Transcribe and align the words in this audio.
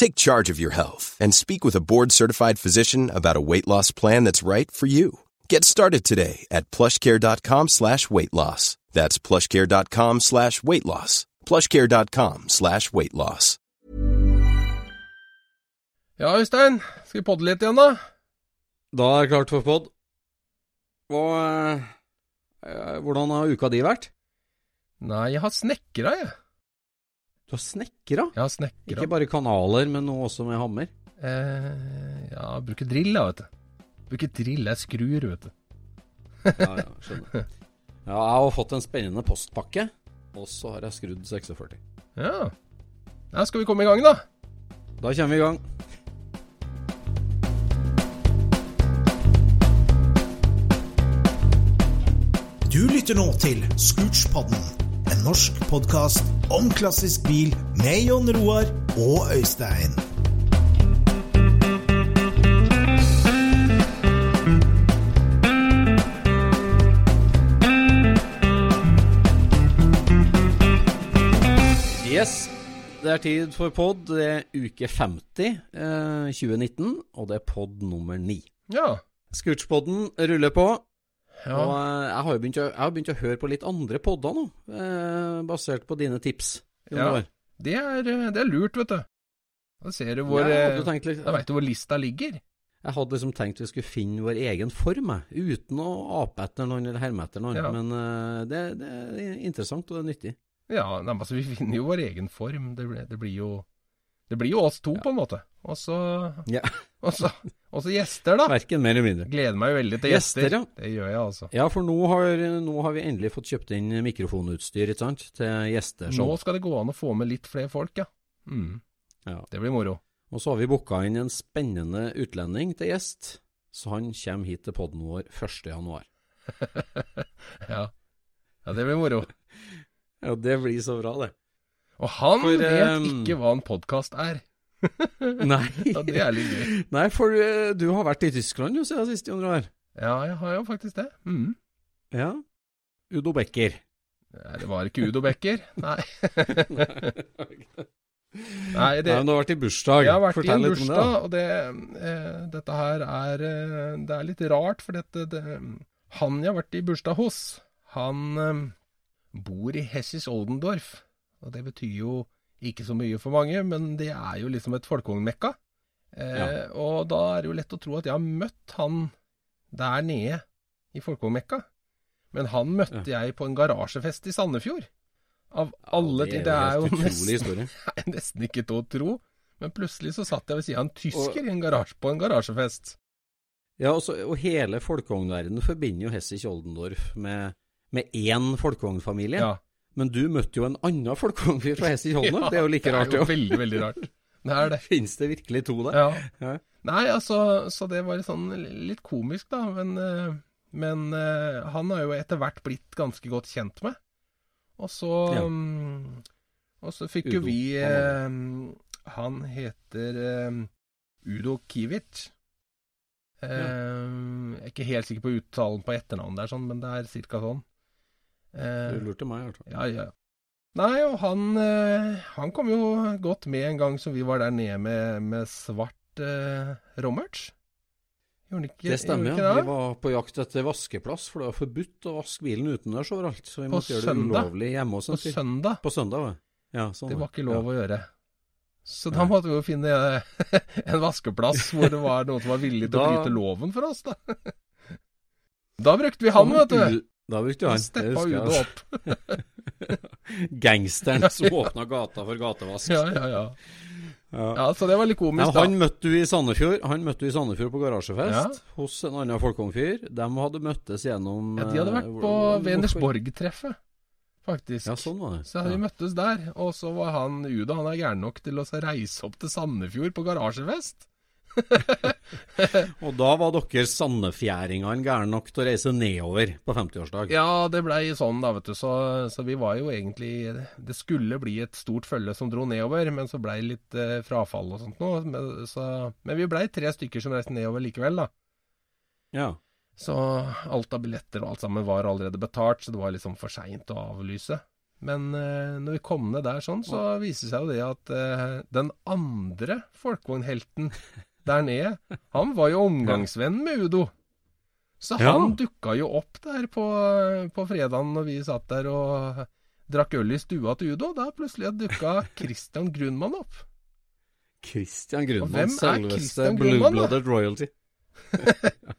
Take 0.00 0.14
charge 0.26 0.48
of 0.52 0.58
your 0.58 0.72
health 0.72 1.06
and 1.20 1.34
speak 1.34 1.62
with 1.62 1.76
a 1.76 1.84
board-certified 1.90 2.58
physician 2.58 3.10
about 3.10 3.36
a 3.36 3.46
weight 3.50 3.68
loss 3.68 3.90
plan 3.92 4.24
that's 4.24 4.42
right 4.42 4.70
for 4.70 4.86
you. 4.86 5.20
Get 5.46 5.62
started 5.62 6.04
today 6.04 6.46
at 6.50 6.70
plushcare.com 6.70 7.68
slash 7.68 8.08
weight 8.08 8.32
loss. 8.32 8.78
That's 8.92 9.18
plushcare.com 9.18 10.20
slash 10.20 10.62
weight 10.62 10.86
loss. 10.86 11.26
plushcare.com 11.44 12.48
slash 12.48 12.92
weight 12.94 13.12
loss. 13.12 13.58
Ja, 16.18 16.36
Øystein. 16.36 16.80
Skal 17.04 17.20
vi 17.20 17.24
podde 17.24 17.44
litt 17.44 17.62
igjen, 17.62 17.76
da? 17.76 17.96
Da 18.96 19.04
er 19.18 19.26
det 19.26 19.30
klart 19.34 19.52
for 19.52 19.68
podd. 19.68 19.92
Og 21.12 21.30
eh, 22.64 22.96
hvordan 23.04 23.36
har 23.36 23.52
uka 23.52 23.68
di 23.68 23.84
vært? 23.84 24.14
Nei, 25.00 25.26
jeg 25.36 25.44
har 25.44 25.52
snekra, 25.52 26.16
jeg. 26.22 26.32
Du 27.50 27.56
har 27.56 27.58
snekra? 27.58 28.28
Ja, 28.36 28.44
snekra. 28.46 28.94
Ikke 28.94 29.08
bare 29.10 29.26
kanaler, 29.26 29.88
men 29.90 30.04
nå 30.06 30.12
også 30.22 30.44
med 30.46 30.54
hammer? 30.60 30.86
Eh, 31.18 32.28
ja, 32.30 32.44
bruker 32.62 32.86
drill, 32.86 33.10
da, 33.10 33.24
vet 33.26 33.40
du. 33.40 33.88
Bruker 34.12 34.30
drill, 34.38 34.68
jeg 34.70 34.78
skrur, 34.78 35.26
vet 35.32 35.48
du. 35.48 35.50
Ja, 36.46 36.68
ja, 36.78 36.86
skjønner. 37.02 37.48
Ja, 38.10 38.16
jeg 38.16 38.38
har 38.42 38.52
fått 38.54 38.72
en 38.72 38.82
spennende 38.82 39.22
postpakke, 39.26 39.84
og 40.38 40.46
så 40.48 40.76
har 40.76 40.86
jeg 40.86 40.96
skrudd 40.96 41.26
46. 41.26 41.74
Ja. 42.18 42.48
ja. 43.34 43.44
Skal 43.46 43.60
vi 43.60 43.66
komme 43.68 43.84
i 43.84 43.90
gang, 43.90 44.00
da? 44.02 44.14
Da 45.02 45.12
kommer 45.12 45.34
vi 45.34 45.38
i 45.38 45.42
gang. 45.42 45.58
Du 52.70 52.82
lytter 52.94 53.18
nå 53.18 53.26
til 53.42 53.66
Scootspodden, 53.74 54.70
en 55.10 55.26
norsk 55.26 55.60
podkast 55.68 56.39
om 56.50 56.70
klassisk 56.70 57.22
bil 57.28 57.54
med 57.78 58.06
Jon 58.08 58.30
Roar 58.34 58.66
og 58.98 59.30
Øystein. 59.36 59.94
Yes, 72.10 72.50
det 73.02 73.12
er 73.12 73.16
tid 73.16 73.52
for 73.52 73.70
pod. 73.70 73.94
Det 74.10 74.26
er 74.26 74.42
uke 74.54 74.88
50 74.88 75.46
eh, 75.46 76.32
2019, 76.34 76.96
og 77.14 77.28
det 77.28 77.38
er 77.38 77.46
pod 77.46 77.82
nummer 77.82 78.18
9. 78.18 78.42
Ja. 78.74 78.96
Scootspoden 79.32 80.08
ruller 80.18 80.50
på. 80.50 80.66
Ja. 81.46 81.56
Og 81.56 81.72
eh, 81.76 82.08
jeg 82.10 82.24
har 82.26 82.34
jo 82.36 82.42
begynt 82.44 82.58
å, 82.62 82.66
begynt 82.96 83.12
å 83.12 83.18
høre 83.22 83.40
på 83.40 83.50
litt 83.52 83.64
andre 83.66 84.00
podder 84.02 84.36
nå, 84.36 84.44
eh, 84.74 85.38
basert 85.48 85.86
på 85.88 85.96
dine 86.00 86.20
tips. 86.22 86.60
Ja. 86.90 87.12
Det, 87.60 87.74
er, 87.76 88.00
eh, 88.04 88.28
det 88.34 88.42
er 88.44 88.48
lurt, 88.50 88.76
vet 88.80 88.92
du. 88.92 89.00
Da 89.80 89.92
ser 89.96 90.14
du 90.18 90.24
hvor 90.28 90.42
Ja, 90.44 90.76
litt- 90.76 91.24
Da 91.24 91.32
vet 91.32 91.46
du 91.48 91.54
hvor 91.54 91.64
lista 91.64 91.96
ligger. 91.96 92.40
Jeg 92.80 92.94
hadde 92.96 93.12
liksom 93.12 93.32
tenkt 93.36 93.60
vi 93.60 93.66
skulle 93.68 93.84
finne 93.84 94.22
vår 94.24 94.38
egen 94.40 94.70
form, 94.72 95.10
uten 95.30 95.80
å 95.84 95.88
ape 96.22 96.46
etter 96.46 96.66
noen 96.68 96.86
eller 96.86 97.00
herme 97.02 97.24
etter 97.26 97.42
noen. 97.44 97.56
Ja. 97.56 97.70
Men 97.72 97.90
uh, 97.92 98.44
det, 98.48 98.78
det 98.80 98.88
er 99.20 99.34
interessant 99.44 99.84
og 99.90 99.98
det 99.98 100.00
er 100.00 100.08
nyttig. 100.08 100.32
Ja, 100.70 100.86
altså, 101.02 101.34
vi 101.36 101.42
finner 101.58 101.76
jo 101.76 101.84
vår 101.90 102.04
egen 102.06 102.28
form. 102.32 102.70
Det, 102.78 102.86
ble, 102.88 103.04
det 103.10 103.18
blir 103.20 103.34
jo 103.34 103.50
Det 104.30 104.36
blir 104.38 104.52
jo 104.52 104.60
oss 104.62 104.78
to, 104.78 104.92
på 104.94 105.10
en 105.10 105.16
måte. 105.18 105.40
Og 105.66 105.76
så 105.78 105.96
Ja. 106.46 106.62
Gjester, 107.70 108.36
da. 108.36 108.46
Verken 108.50 108.82
mer 108.82 108.94
eller 108.94 109.06
mindre. 109.06 109.26
Gleder 109.30 109.56
meg 109.58 109.74
veldig 109.76 109.98
til 110.02 110.12
gjester. 110.12 110.46
Gjester, 110.46 110.56
ja. 110.56 110.60
Det 110.78 110.90
gjør 110.90 111.08
jeg, 111.08 111.18
altså. 111.20 111.48
Ja, 111.54 111.66
for 111.70 111.86
nå 111.86 111.96
har, 112.10 112.30
nå 112.62 112.74
har 112.86 112.94
vi 112.96 113.04
endelig 113.06 113.30
fått 113.34 113.50
kjøpt 113.52 113.72
inn 113.76 113.90
mikrofonutstyr, 114.06 114.90
ikke 114.92 115.04
sant, 115.04 115.24
til 115.38 116.18
Nå 116.18 116.28
skal 116.42 116.58
det 116.58 116.62
gå 116.66 116.72
an 116.80 116.90
å 116.92 116.96
få 116.96 117.14
med 117.18 117.30
litt 117.30 117.50
flere 117.50 117.70
folk, 117.72 118.02
ja. 118.02 118.06
Mm. 118.50 118.80
Ja. 119.26 119.38
Det 119.50 119.62
blir 119.62 119.74
moro. 119.74 119.96
Og 120.30 120.42
så 120.42 120.52
har 120.52 120.60
vi 120.60 120.68
booka 120.70 121.02
inn 121.06 121.18
en 121.18 121.30
spennende 121.32 122.10
utlending 122.18 122.74
til 122.78 122.92
gjest, 122.92 123.36
så 123.74 123.94
han 123.96 124.10
kommer 124.14 124.50
hit 124.50 124.66
til 124.66 124.76
podden 124.76 125.06
vår 125.06 125.26
1. 125.30 125.58
januar. 125.72 126.06
ja. 127.70 127.86
ja, 127.86 128.72
det 128.74 128.86
blir 128.86 128.98
moro. 128.98 129.24
Ja, 130.20 130.34
det 130.36 130.58
blir 130.60 130.76
så 130.84 130.98
bra, 130.98 131.14
det. 131.16 131.30
Og 132.00 132.08
han 132.16 132.40
For, 132.44 132.56
vet 132.56 132.78
ehm, 132.80 133.08
ikke 133.20 133.36
hva 133.40 133.52
en 133.56 133.64
podkast 133.64 134.16
er. 134.16 134.40
Nei. 135.52 135.66
Ja, 135.92 136.02
det 136.06 136.16
er 136.24 136.32
litt 136.32 136.48
gøy. 136.54 136.78
Nei, 136.96 137.06
for 137.12 137.36
eh, 137.36 137.72
du 137.76 137.90
har 137.92 138.06
vært 138.08 138.24
i 138.28 138.32
Tyskland 138.38 138.80
jo 138.80 138.86
siden 138.88 139.10
sist, 139.10 139.28
Jon 139.28 139.44
Roar. 139.44 139.68
Ja, 140.00 140.16
jeg 140.30 140.38
har 140.40 140.56
jo 140.56 140.64
faktisk 140.68 140.96
det. 140.96 141.08
Mm. 141.28 141.52
Ja. 142.16 142.32
Udo 143.12 143.34
Becker. 143.36 143.76
Nei, 144.30 144.56
det 144.62 144.68
var 144.70 144.88
ikke 144.88 145.08
Udo 145.10 145.20
Becker. 145.24 145.60
Nei. 145.82 145.98
Nei, 148.30 149.02
det, 149.02 149.10
Nei, 149.10 149.22
du 149.26 149.32
har 149.32 149.40
vært 149.40 149.50
i 149.50 149.58
bursdag. 149.58 150.04
Jeg 150.06 150.14
har 150.14 150.22
vært 150.22 150.36
Fortell 150.38 150.62
i 150.62 150.68
en 150.68 150.70
bursdag, 150.70 151.14
og 151.18 151.30
det, 151.32 151.46
eh, 151.98 152.34
dette 152.52 152.76
her 152.78 153.02
er 153.02 153.42
eh, 153.42 153.96
Det 154.06 154.14
er 154.14 154.28
litt 154.28 154.44
rart, 154.52 154.84
for 154.86 154.94
dette 154.94 155.24
det, 155.32 155.42
Han 156.20 156.38
jeg 156.38 156.52
har 156.52 156.58
vært 156.60 156.78
i 156.78 156.84
bursdag 156.86 157.18
hos, 157.18 157.40
han 157.96 158.22
eh, 158.38 158.60
bor 159.34 159.74
i 159.74 159.82
Hessis 159.82 160.30
Oldendorf. 160.30 161.00
Og 161.44 161.52
det 161.54 161.64
betyr 161.64 161.94
jo 162.02 162.14
ikke 162.60 162.84
så 162.84 162.94
mye 162.96 163.18
for 163.20 163.32
mange, 163.32 163.62
men 163.64 163.94
det 163.96 164.10
er 164.12 164.40
jo 164.42 164.50
liksom 164.52 164.74
et 164.76 164.86
folkevognmekka. 164.88 165.54
Eh, 166.16 166.36
Ja. 166.36 166.46
Og 166.76 167.08
da 167.08 167.20
er 167.38 167.42
det 167.42 167.48
jo 167.50 167.56
lett 167.56 167.72
å 167.76 167.80
tro 167.80 167.96
at 167.96 168.04
jeg 168.08 168.12
har 168.12 168.20
møtt 168.20 168.74
han 168.76 169.10
der 169.72 170.02
nede 170.02 170.40
i 170.94 171.00
folkevognmekka. 171.00 171.62
Men 172.36 172.46
han 172.52 172.74
møtte 172.76 173.06
jeg 173.10 173.34
på 173.38 173.46
en 173.48 173.56
garasjefest 173.58 174.26
i 174.30 174.32
Sandefjord. 174.34 174.84
Av 175.50 175.72
alle 175.90 176.26
det 176.26 176.30
ting. 176.30 176.40
er 176.40 176.44
Det 176.44 176.54
er 176.54 176.76
jo 176.76 177.00
nesten, 177.00 177.68
nesten 178.14 178.44
ikke 178.46 178.62
til 178.66 178.76
å 178.82 178.86
tro. 178.86 179.16
Men 179.60 179.72
plutselig 179.74 180.14
så 180.16 180.24
satt 180.24 180.46
jeg 180.48 180.60
ved 180.60 180.64
siden 180.68 180.78
av 180.78 180.84
en 180.86 180.94
tysker 180.96 181.44
i 181.46 181.50
en 181.50 181.60
garasje, 181.60 181.96
på 182.00 182.10
en 182.12 182.20
garasjefest. 182.20 182.94
Ja, 183.80 183.94
og, 183.96 184.02
så, 184.04 184.14
og 184.28 184.36
hele 184.38 184.78
folkevognverdenen 184.84 185.64
forbinder 185.64 186.06
jo 186.06 186.12
Hesse 186.14 186.36
Kjoldendorf 186.38 187.10
med, 187.16 187.56
med 187.96 188.12
én 188.12 188.52
folkevognfamilie. 188.60 189.40
Ja. 189.40 189.56
Men 190.00 190.10
du 190.14 190.22
møtte 190.32 190.56
jo 190.62 190.64
en 190.68 190.78
annen 190.86 191.18
folkevognfyr 191.20 191.76
fra 191.80 191.90
Hessich 191.92 192.16
Oldendorf. 192.20 192.48
Ja, 192.48 192.50
det 192.54 192.58
er 192.60 192.64
jo 192.66 192.72
like 192.72 192.92
rart, 192.96 193.10
Det 193.12 193.18
er 193.18 193.20
jo. 193.20 193.26
jo 193.26 193.30
veldig, 193.34 193.58
veldig 193.66 193.80
rart. 193.84 194.02
Det 194.48 194.54
er 194.56 194.70
det. 194.72 194.78
Fins 194.80 195.18
det 195.20 195.26
virkelig 195.34 195.60
to 195.68 195.74
der? 195.84 195.96
Ja. 196.00 196.20
Ja. 196.40 196.52
Nei, 196.88 197.02
altså, 197.12 197.36
så 197.68 197.84
det 197.92 197.98
var 198.06 198.22
sånn 198.24 198.46
litt 198.88 199.02
komisk, 199.04 199.50
da. 199.52 199.58
Men, 199.76 199.90
eh, 200.00 200.30
men 200.80 201.02
eh, 201.12 201.58
han 201.74 201.90
har 201.92 202.06
jo 202.06 202.14
etter 202.16 202.40
hvert 202.40 202.62
blitt 202.64 202.96
ganske 202.96 203.28
godt 203.28 203.50
kjent 203.52 203.82
med. 203.84 203.98
Og 204.80 204.88
så 204.88 205.10
Ja. 205.36 205.42
mm, 205.44 206.22
Og 206.80 206.94
så 206.96 207.04
fikk 207.12 207.28
jo 207.34 207.42
vi 207.44 207.58
han 207.76 208.38
eh, 208.72 209.10
Han 209.18 209.42
heter 209.52 210.22
Udo 211.28 211.58
Kivic. 211.68 212.30
Eh, 213.44 213.50
Jeg 213.50 214.62
er 214.64 214.72
ikke 214.72 214.88
helt 214.88 215.08
sikker 215.10 215.26
på 215.28 215.34
uttalen 215.36 215.84
på 215.84 215.92
etternavnet, 215.98 216.40
der, 216.40 216.48
sånn, 216.54 216.64
men 216.70 216.80
det 216.80 216.94
er 216.96 217.12
cirka 217.12 217.40
sånn. 217.44 217.60
Eh, 218.54 218.96
Du 218.96 219.06
lurte 219.06 219.28
meg, 219.28 219.44
i 219.44 219.50
hvert 219.50 219.60
fall. 219.60 219.72
Ja, 219.74 219.86
ja. 220.04 220.08
Nei, 220.78 221.00
og 221.02 221.16
han, 221.18 221.56
eh, 221.58 222.20
han 222.36 222.52
kom 222.54 222.68
jo 222.70 222.80
godt 223.22 223.48
med 223.50 223.64
en 223.72 223.80
gang 223.80 223.96
som 223.98 224.14
vi 224.14 224.22
var 224.26 224.38
der 224.42 224.52
nede 224.54 224.78
med, 224.78 225.22
med 225.22 225.48
svart 225.50 226.22
eh, 226.22 226.76
rommerts. 227.02 227.48
Ikke, 228.50 228.90
Det 228.90 228.98
stemmer, 228.98 229.36
ja. 229.38 229.52
Vi 229.60 229.66
var 229.66 229.92
på 230.02 230.10
jakt 230.10 230.38
etter 230.42 230.64
vaskeplass, 230.66 231.28
for 231.30 231.42
det 231.42 231.50
var 231.52 231.58
forbudt 231.58 232.06
å 232.10 232.16
vaske 232.16 232.46
bilen 232.46 232.70
utendørs 232.72 233.12
overalt. 233.14 233.44
Så 233.46 233.62
vi 233.62 233.68
På 233.68 233.76
måtte 233.78 233.94
gjøre 233.94 234.14
det 234.14 234.24
ulovlig 234.26 234.70
hjemme 234.74 234.98
hos 234.98 235.10
På 235.12 235.18
søndag. 235.22 235.76
På 235.84 235.92
søndag. 235.94 236.32
Ja, 236.74 236.88
sånn 236.94 237.12
Det 237.12 237.18
var 237.18 237.30
ikke 237.30 237.44
ja. 237.44 237.50
lov 237.52 237.70
å 237.70 237.76
gjøre. 237.76 238.00
Så 238.90 239.12
da 239.14 239.26
måtte 239.28 239.50
vi 239.50 239.54
jo 239.54 239.62
finne 239.62 239.92
en 240.90 241.02
vaskeplass 241.02 241.68
hvor 241.76 241.90
det 241.92 242.00
var 242.02 242.26
noen 242.26 242.42
som 242.42 242.54
var 242.54 242.62
villig 242.62 242.88
til 242.90 242.98
å 242.98 243.06
bryte 243.06 243.34
loven 243.34 243.74
for 243.74 243.90
oss, 243.90 244.02
da. 244.06 244.16
Da 245.80 245.94
brukte 245.96 246.26
vi 246.26 246.32
han, 246.34 246.50
vet 246.52 246.72
du. 246.74 246.98
Da 247.30 247.42
brukte 247.44 247.70
han. 247.70 247.82
Steppa 247.82 248.24
jeg, 248.26 248.40
Udo 248.40 248.50
altså. 248.50 248.64
opp. 248.64 249.70
Gangsteren 250.64 251.30
som 251.30 251.60
åpna 251.60 251.86
gata 251.90 252.24
for 252.26 252.40
gatevask. 252.40 252.90
Ja, 252.94 253.06
ja, 253.14 253.28
ja. 253.28 253.44
Ja. 254.30 254.54
Ja, 254.56 254.74
Så 254.74 254.86
det 254.86 254.94
var 254.96 255.08
litt 255.10 255.18
komisk, 255.18 255.50
han 255.58 255.72
da. 255.74 255.78
møtte 255.80 256.06
du 256.06 256.12
i 256.14 256.26
Sandefjord 256.26 256.84
Han 256.86 257.02
møtte 257.02 257.24
du 257.24 257.32
i 257.32 257.32
Sandefjord 257.34 257.72
på 257.74 257.80
garasjefest 257.82 258.60
hos 258.76 258.98
en 259.08 259.16
annen 259.24 259.42
folkeungfyr. 259.42 260.04
De 260.06 260.28
hadde 260.36 260.62
møttes 260.62 261.06
gjennom 261.08 261.56
Ja, 261.58 261.66
de 261.66 261.80
hadde 261.82 261.94
vært 261.96 262.10
eh, 262.12 262.20
på 262.22 262.34
Venersborg-treffet, 262.68 263.80
faktisk. 264.46 264.86
Ja, 264.86 264.94
sånn 265.02 265.18
var 265.18 265.34
det. 265.34 265.42
Så 265.50 265.58
hadde 265.58 265.74
vi 265.74 265.80
ja. 265.80 265.82
møttes 265.82 266.14
der, 266.18 266.46
og 266.54 266.70
så 266.78 266.94
var 266.94 267.10
han 267.18 267.42
Uda 267.42 267.80
han 267.80 267.90
er 267.90 267.98
gæren 268.04 268.22
nok 268.22 268.38
til 268.46 268.62
å 268.62 268.66
reise 268.86 269.26
opp 269.26 269.34
til 269.42 269.50
Sandefjord 269.50 270.14
på 270.14 270.26
garasjefest. 270.30 271.09
Og 273.04 273.14
da 273.18 273.30
var 273.40 273.52
dere 273.54 273.86
sandefjæringene 273.88 275.04
gærne 275.04 275.30
nok 275.32 275.50
til 275.50 275.62
å 275.62 275.66
reise 275.68 275.92
nedover 275.94 276.52
på 276.66 276.76
50-årsdag. 276.76 277.32
Ja, 277.34 277.68
det 277.72 277.82
blei 277.86 278.02
sånn, 278.18 278.42
da, 278.44 278.52
vet 278.56 278.70
du. 278.70 278.74
Så, 278.78 278.92
så 279.32 279.44
vi 279.46 279.56
var 279.60 279.78
jo 279.80 279.90
egentlig 279.92 280.32
Det 280.76 280.96
skulle 280.96 281.40
bli 281.42 281.58
et 281.64 281.78
stort 281.78 282.08
følge 282.08 282.34
som 282.38 282.52
dro 282.52 282.66
nedover, 282.68 283.10
men 283.14 283.30
så 283.30 283.40
blei 283.42 283.60
litt 283.66 283.98
eh, 283.98 284.20
frafall 284.26 284.76
og 284.76 284.84
sånt 284.84 285.02
noe. 285.02 285.24
Men, 285.26 285.50
så, 285.70 285.84
men 286.26 286.40
vi 286.40 286.48
blei 286.50 286.66
tre 286.72 286.92
stykker 286.94 287.24
som 287.24 287.34
reiste 287.36 287.54
nedover 287.56 287.84
likevel, 287.84 288.24
da. 288.24 288.30
Ja. 289.36 289.52
Så 290.00 290.16
alt 290.16 290.94
av 290.96 291.02
billetter 291.04 291.42
og 291.44 291.52
alt 291.52 291.64
sammen 291.64 291.84
var 291.86 292.08
allerede 292.08 292.40
betalt, 292.40 292.82
så 292.82 292.92
det 292.94 293.00
var 293.02 293.12
liksom 293.12 293.36
for 293.40 293.52
seint 293.52 293.90
å 293.92 293.98
avlyse. 294.14 294.56
Men 295.04 295.32
eh, 295.36 295.78
når 295.80 295.96
vi 295.96 296.04
kom 296.04 296.28
ned 296.32 296.44
der 296.44 296.60
sånn, 296.64 296.82
så 296.84 297.16
viser 297.20 297.46
det 297.46 297.52
seg 297.52 297.64
jo 297.64 297.72
det 297.72 297.80
at 297.84 298.12
eh, 298.12 298.46
den 298.72 298.90
andre 299.08 299.80
folkevognhelten 299.96 300.90
der 301.48 301.62
nede, 301.66 301.92
han 302.34 302.54
var 302.56 302.68
jo 302.72 302.84
omgangsvenn 302.88 303.62
med 303.64 303.86
Udo. 303.86 304.08
Så 305.00 305.16
Ja. 305.20 305.32
han 305.32 305.54
dukka 305.56 305.94
jo 305.96 306.10
opp 306.18 306.40
der 306.44 306.66
på, 306.68 306.84
på 307.54 307.66
fredagen 307.68 308.12
når 308.12 308.24
vi 308.26 308.36
satt 308.44 308.66
der 308.68 308.86
og 308.92 309.46
drakk 309.90 310.14
øl 310.20 310.32
i 310.36 310.38
stua 310.38 310.74
til 310.76 310.92
Udo. 310.92 311.14
Da 311.16 311.30
plutselig 311.32 311.72
dukka 311.80 312.18
Christian 312.36 312.92
Grunmann 312.92 313.34
opp. 313.40 313.62
Christian 314.62 315.24
Grunmann, 315.26 315.72
selveste 315.72 316.50
blue-blooded 316.58 317.24
royalty. 317.26 317.70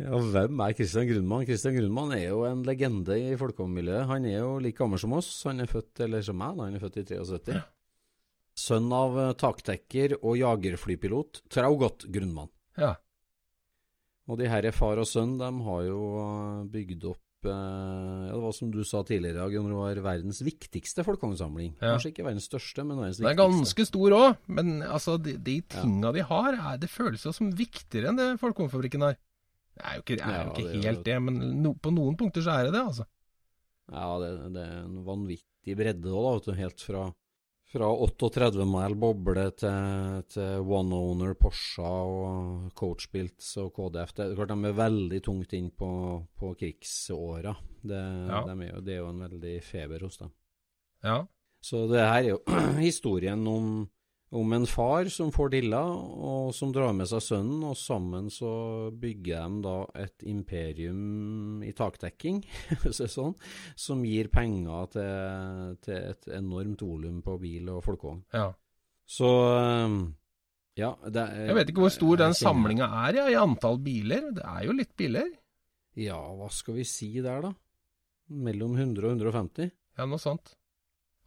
ja, 0.00 0.18
hvem 0.32 0.60
er 0.60 0.74
Christian 0.76 1.08
Grunmann? 1.08 1.46
Christian 1.48 1.76
Grunmann 1.78 2.12
er 2.16 2.26
jo 2.28 2.44
en 2.48 2.62
legende 2.66 3.16
i 3.16 3.36
folkehåndmiljøet. 3.40 4.06
Han 4.10 4.28
er 4.28 4.38
jo 4.42 4.58
like 4.62 4.76
gammel 4.78 5.00
som 5.00 5.16
oss. 5.16 5.30
Han 5.48 5.60
er 5.64 5.70
født, 5.70 6.00
eller 6.06 6.22
som 6.26 6.36
meg, 6.40 6.56
da. 6.58 6.68
Han 6.68 6.76
er 6.76 6.84
født 6.84 7.00
i 7.02 7.06
73. 7.08 7.60
Sønn 8.60 8.90
av 8.92 9.16
eh, 9.22 9.32
taktekker 9.40 10.18
og 10.20 10.36
jagerflypilot 10.40 11.42
Traugot 11.52 12.04
Grunnmann. 12.12 12.50
Ja. 12.80 12.94
Og 14.30 14.38
de 14.38 14.46
her 14.50 14.68
far 14.76 15.00
og 15.00 15.08
sønn, 15.08 15.38
de 15.40 15.48
har 15.66 15.82
jo 15.88 16.00
eh, 16.20 16.58
bygd 16.70 17.06
opp 17.10 17.48
eh, 17.48 18.26
ja, 18.28 18.34
Det 18.34 18.42
var 18.44 18.52
som 18.54 18.70
du 18.74 18.82
sa 18.86 19.00
tidligere, 19.06 19.46
Gunnar, 19.50 19.94
det 19.96 20.04
var 20.04 20.12
verdens 20.12 20.42
viktigste 20.46 21.06
folkevognsamling. 21.06 21.72
Ja. 21.80 21.94
Kanskje 21.94 22.12
ikke 22.12 22.26
verdens 22.28 22.50
største, 22.50 22.84
men 22.84 23.00
verdens 23.00 23.18
viktigste. 23.22 23.32
Den 23.32 23.40
er 23.40 23.56
ganske 23.56 23.86
stor 23.88 24.16
òg, 24.18 24.28
men 24.58 24.74
altså, 24.86 25.16
de, 25.24 25.34
de 25.48 25.56
tinga 25.74 26.12
de 26.14 26.26
har, 26.28 26.60
er, 26.60 26.78
det 26.84 26.92
føles 26.92 27.24
jo 27.26 27.32
som 27.34 27.50
viktigere 27.56 28.12
enn 28.12 28.20
det 28.20 28.28
Folkevognfabrikken 28.44 29.08
har. 29.08 29.16
Det 29.80 29.86
er 29.86 29.96
jo 29.96 30.04
ikke, 30.04 30.20
er 30.20 30.36
Ja, 30.36 30.44
jo 30.44 30.52
ikke 30.52 30.68
det 30.76 30.84
helt 30.84 31.04
det, 31.08 31.16
men 31.24 31.40
no, 31.64 31.72
på 31.80 31.94
noen 31.96 32.18
punkter 32.20 32.44
så 32.44 32.58
er 32.58 32.68
det 32.68 32.76
det, 32.76 32.84
altså. 32.92 33.08
Ja, 33.90 34.06
det, 34.22 34.30
det 34.54 34.62
er 34.68 34.76
en 34.84 35.00
vanvittig 35.06 35.76
bredde 35.80 36.12
òg, 36.14 36.44
da. 36.44 36.54
Helt 36.60 36.84
fra, 36.84 37.08
fra 37.70 37.86
38 37.86 38.64
mile 38.66 38.96
boble 38.98 39.44
til, 39.58 40.22
til 40.34 40.64
one 40.74 40.96
owner 40.96 41.34
Porsche 41.38 41.86
og 41.86 42.72
coachbilts 42.78 43.52
og 43.62 43.70
KDF. 43.76 44.14
Det, 44.16 44.24
er 44.26 44.34
klart 44.38 44.50
De 44.54 44.70
er 44.72 44.78
veldig 44.80 45.20
tungt 45.22 45.54
inn 45.54 45.68
på, 45.70 45.90
på 46.38 46.54
krigsåra. 46.58 47.54
Det, 47.82 48.00
Ja. 48.30 48.42
de 48.48 48.56
er 48.66 48.72
jo, 48.74 48.80
det 48.86 48.94
er 48.96 48.98
jo 49.04 49.10
en 49.12 49.22
veldig 49.28 49.54
feber 49.64 50.02
hos 50.06 50.18
dem. 50.18 50.32
Ja. 51.06 51.20
Så 51.62 51.84
det 51.90 52.00
her 52.02 52.22
er 52.24 52.28
jo 52.34 52.40
historien 52.80 53.46
om, 53.48 53.88
om 54.30 54.52
en 54.54 54.66
far 54.66 55.08
som 55.10 55.32
får 55.34 55.50
dilla, 55.56 55.80
og 55.90 56.52
som 56.54 56.70
drar 56.74 56.92
med 56.94 57.08
seg 57.10 57.22
sønnen, 57.24 57.64
og 57.66 57.76
sammen 57.78 58.28
så 58.30 58.52
bygger 58.94 59.42
de 59.42 59.64
da 59.64 59.74
et 60.04 60.26
imperium 60.30 61.64
i 61.66 61.72
takdekking, 61.74 62.44
sånn, 63.00 63.34
som 63.74 64.04
gir 64.06 64.30
penger 64.30 64.92
til, 64.94 65.76
til 65.82 65.98
et 66.12 66.30
enormt 66.38 66.86
volum 66.86 67.18
på 67.26 67.36
bil 67.42 67.72
og 67.74 67.84
folkevogn. 67.86 68.24
ja. 68.36 68.50
Så 69.10 69.26
ja 70.78 70.90
det 71.02 71.22
Jeg 71.48 71.54
vet 71.56 71.70
ikke 71.72 71.82
hvor 71.82 71.90
stor 71.90 72.20
den 72.20 72.30
jeg 72.30 72.36
den 72.36 72.38
samlinga 72.38 72.86
er 73.08 73.16
ja, 73.18 73.24
i 73.32 73.38
antall 73.40 73.80
biler. 73.82 74.28
Det 74.36 74.44
er 74.46 74.68
jo 74.68 74.76
litt 74.76 74.92
biler. 74.94 75.26
Ja, 75.98 76.20
hva 76.38 76.46
skal 76.54 76.78
vi 76.78 76.86
si 76.86 77.10
der, 77.18 77.42
da? 77.42 77.50
Mellom 78.30 78.76
100 78.78 79.02
og 79.02 79.16
150? 79.18 79.72
Ja, 79.98 80.06
noe 80.06 80.22
sånt. 80.22 80.54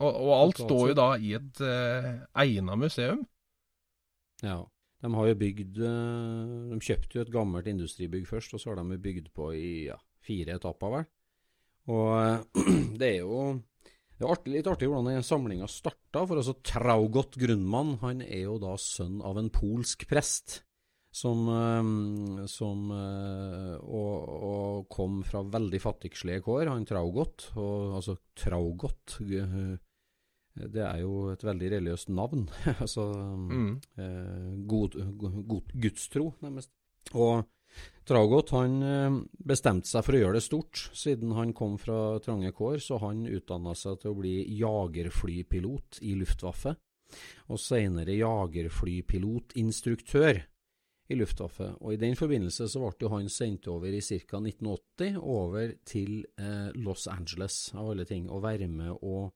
Og, 0.02 0.10
og 0.10 0.32
alt 0.36 0.64
står 0.64 0.88
jo 0.92 0.96
da 0.98 1.10
i 1.22 1.36
et 1.38 1.60
uh, 1.62 2.08
egna 2.44 2.78
museum. 2.80 3.22
Ja. 4.44 4.64
De 5.04 5.12
har 5.12 5.28
jo 5.28 5.36
bygd 5.36 5.82
eh, 5.84 6.52
De 6.72 6.78
kjøpte 6.80 7.18
jo 7.18 7.24
et 7.26 7.34
gammelt 7.34 7.68
industribygg 7.68 8.24
først, 8.30 8.56
og 8.56 8.62
så 8.62 8.72
har 8.72 8.80
de 8.80 9.00
bygd 9.04 9.34
på 9.36 9.50
i 9.52 9.72
ja, 9.90 9.98
fire 10.24 10.56
etapper, 10.56 10.94
vel. 10.94 11.08
Og 11.92 12.12
eh, 12.22 12.62
det 13.02 13.10
er 13.10 13.22
jo 13.26 13.42
det 14.14 14.28
er 14.28 14.32
artig, 14.32 14.54
litt 14.54 14.70
artig 14.70 14.88
hvordan 14.88 15.10
den 15.10 15.26
samlinga 15.28 15.68
starta. 15.68 16.24
For 16.24 16.40
altså 16.40 16.56
Traugott 16.64 17.36
Grunnmann 17.42 17.98
han 18.04 18.22
er 18.24 18.46
jo 18.46 18.60
da 18.62 18.78
sønn 18.80 19.20
av 19.26 19.42
en 19.42 19.52
polsk 19.52 20.06
prest. 20.08 20.62
Som, 21.14 21.46
eh, 21.46 21.86
som 22.50 22.90
eh, 22.90 23.78
og, 23.86 24.30
og 24.34 24.88
kom 24.90 25.20
fra 25.28 25.44
veldig 25.46 25.78
fattigslige 25.82 26.42
kår, 26.42 26.66
han 26.72 26.86
Traugott, 26.90 27.52
Og 27.62 27.94
altså 28.00 28.16
Traugot 28.34 29.20
eh, 29.22 29.78
Det 30.74 30.82
er 30.82 31.04
jo 31.04 31.30
et 31.30 31.44
veldig 31.46 31.70
religiøst 31.76 32.10
navn. 32.10 32.50
altså 32.84 33.04
Mm. 33.44 33.82
god, 34.68 34.92
god, 35.20 35.64
gudstro, 35.74 36.34
nærmest. 36.42 36.70
Og 37.14 37.44
Traugott 38.06 38.50
han 38.54 38.82
bestemte 39.34 39.88
seg 39.90 40.04
for 40.06 40.14
å 40.16 40.20
gjøre 40.22 40.34
det 40.38 40.44
stort. 40.46 40.90
Siden 40.98 41.32
han 41.38 41.54
kom 41.58 41.78
fra 41.82 42.20
trange 42.24 42.52
kår, 42.56 42.78
så 42.82 42.98
han 43.02 43.26
utdanna 43.28 43.74
seg 43.78 44.00
til 44.02 44.12
å 44.14 44.20
bli 44.20 44.36
jagerflypilot 44.60 46.00
i 46.06 46.16
Luftwaffe. 46.20 46.72
Og 47.50 47.60
senere 47.62 48.14
jagerflypilotinstruktør 48.18 50.36
i 51.14 51.20
Luftwaffe. 51.20 51.70
Og 51.82 51.94
i 51.94 52.02
den 52.02 52.18
forbindelse 52.20 52.68
så 52.72 52.82
ble 52.82 53.12
han 53.14 53.30
sendt 53.32 53.70
over 53.72 53.94
i 53.94 54.02
ca. 54.02 54.42
1980 54.42 55.22
over 55.22 55.78
til 55.88 56.26
eh, 56.38 56.74
Los 56.82 57.08
Angeles, 57.12 57.70
av 57.78 57.94
alle 57.94 58.06
ting, 58.10 58.30
og 58.30 58.44
være 58.44 58.68
med 58.72 58.98
og 59.02 59.32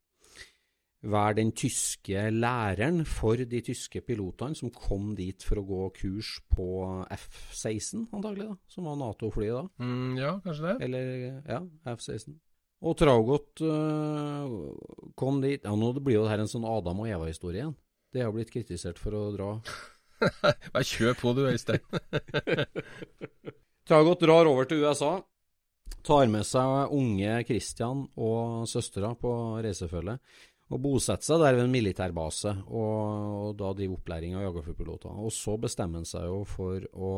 være 1.07 1.37
den 1.37 1.51
tyske 1.55 2.29
læreren 2.33 3.03
for 3.05 3.37
de 3.37 3.61
tyske 3.61 4.01
pilotene 4.01 4.57
som 4.57 4.73
kom 4.73 5.13
dit 5.15 5.43
for 5.45 5.61
å 5.61 5.67
gå 5.67 5.81
kurs 5.99 6.33
på 6.49 6.67
F-16, 7.13 8.07
antagelig, 8.11 8.49
da, 8.49 8.57
som 8.73 8.89
var 8.89 8.97
Nato-flyet 8.99 9.55
da. 9.59 9.63
Mm, 9.83 10.17
ja, 10.19 10.33
kanskje 10.43 10.71
det. 10.71 10.75
Eller, 10.87 11.13
ja, 11.45 11.61
F-16. 11.93 12.37
Og 12.85 12.93
Traugott 12.93 13.61
øh, 13.65 14.51
kom 15.17 15.39
dit 15.41 15.63
Ja, 15.65 15.71
nå 15.73 15.95
blir 15.97 16.19
jo 16.19 16.25
det 16.27 16.35
her 16.35 16.43
en 16.43 16.51
sånn 16.51 16.67
Adam 16.69 16.99
og 17.01 17.09
Eva-historie 17.09 17.63
igjen. 17.63 17.77
Det 18.13 18.21
har 18.21 18.33
blitt 18.35 18.53
kritisert 18.53 18.99
for 19.01 19.17
å 19.17 19.23
dra 19.33 19.55
Bare 20.73 20.85
kjør 20.87 21.17
på 21.19 21.33
du, 21.37 21.43
Øystein. 21.49 21.83
Tagot 23.89 24.21
drar 24.21 24.49
over 24.49 24.67
til 24.67 24.83
USA, 24.83 25.13
tar 26.03 26.27
med 26.31 26.43
seg 26.47 26.93
unge 26.95 27.37
Christian 27.47 28.03
og 28.19 28.67
søstera 28.67 29.13
på 29.19 29.31
reisefølge, 29.63 30.17
og 30.67 30.81
bosetter 30.83 31.29
seg 31.29 31.43
der 31.43 31.55
ved 31.55 31.67
en 31.67 31.71
militærbase, 31.71 32.51
og, 32.67 32.97
og 33.47 33.53
da 33.59 33.71
driver 33.77 34.01
opplæring 34.01 34.35
av 34.35 34.49
jagerflypiloter. 34.49 35.21
Og 35.23 35.31
så 35.31 35.55
bestemmer 35.61 36.01
han 36.01 36.09
seg 36.09 36.27
jo 36.27 36.41
for 36.49 36.83
å 36.91 37.13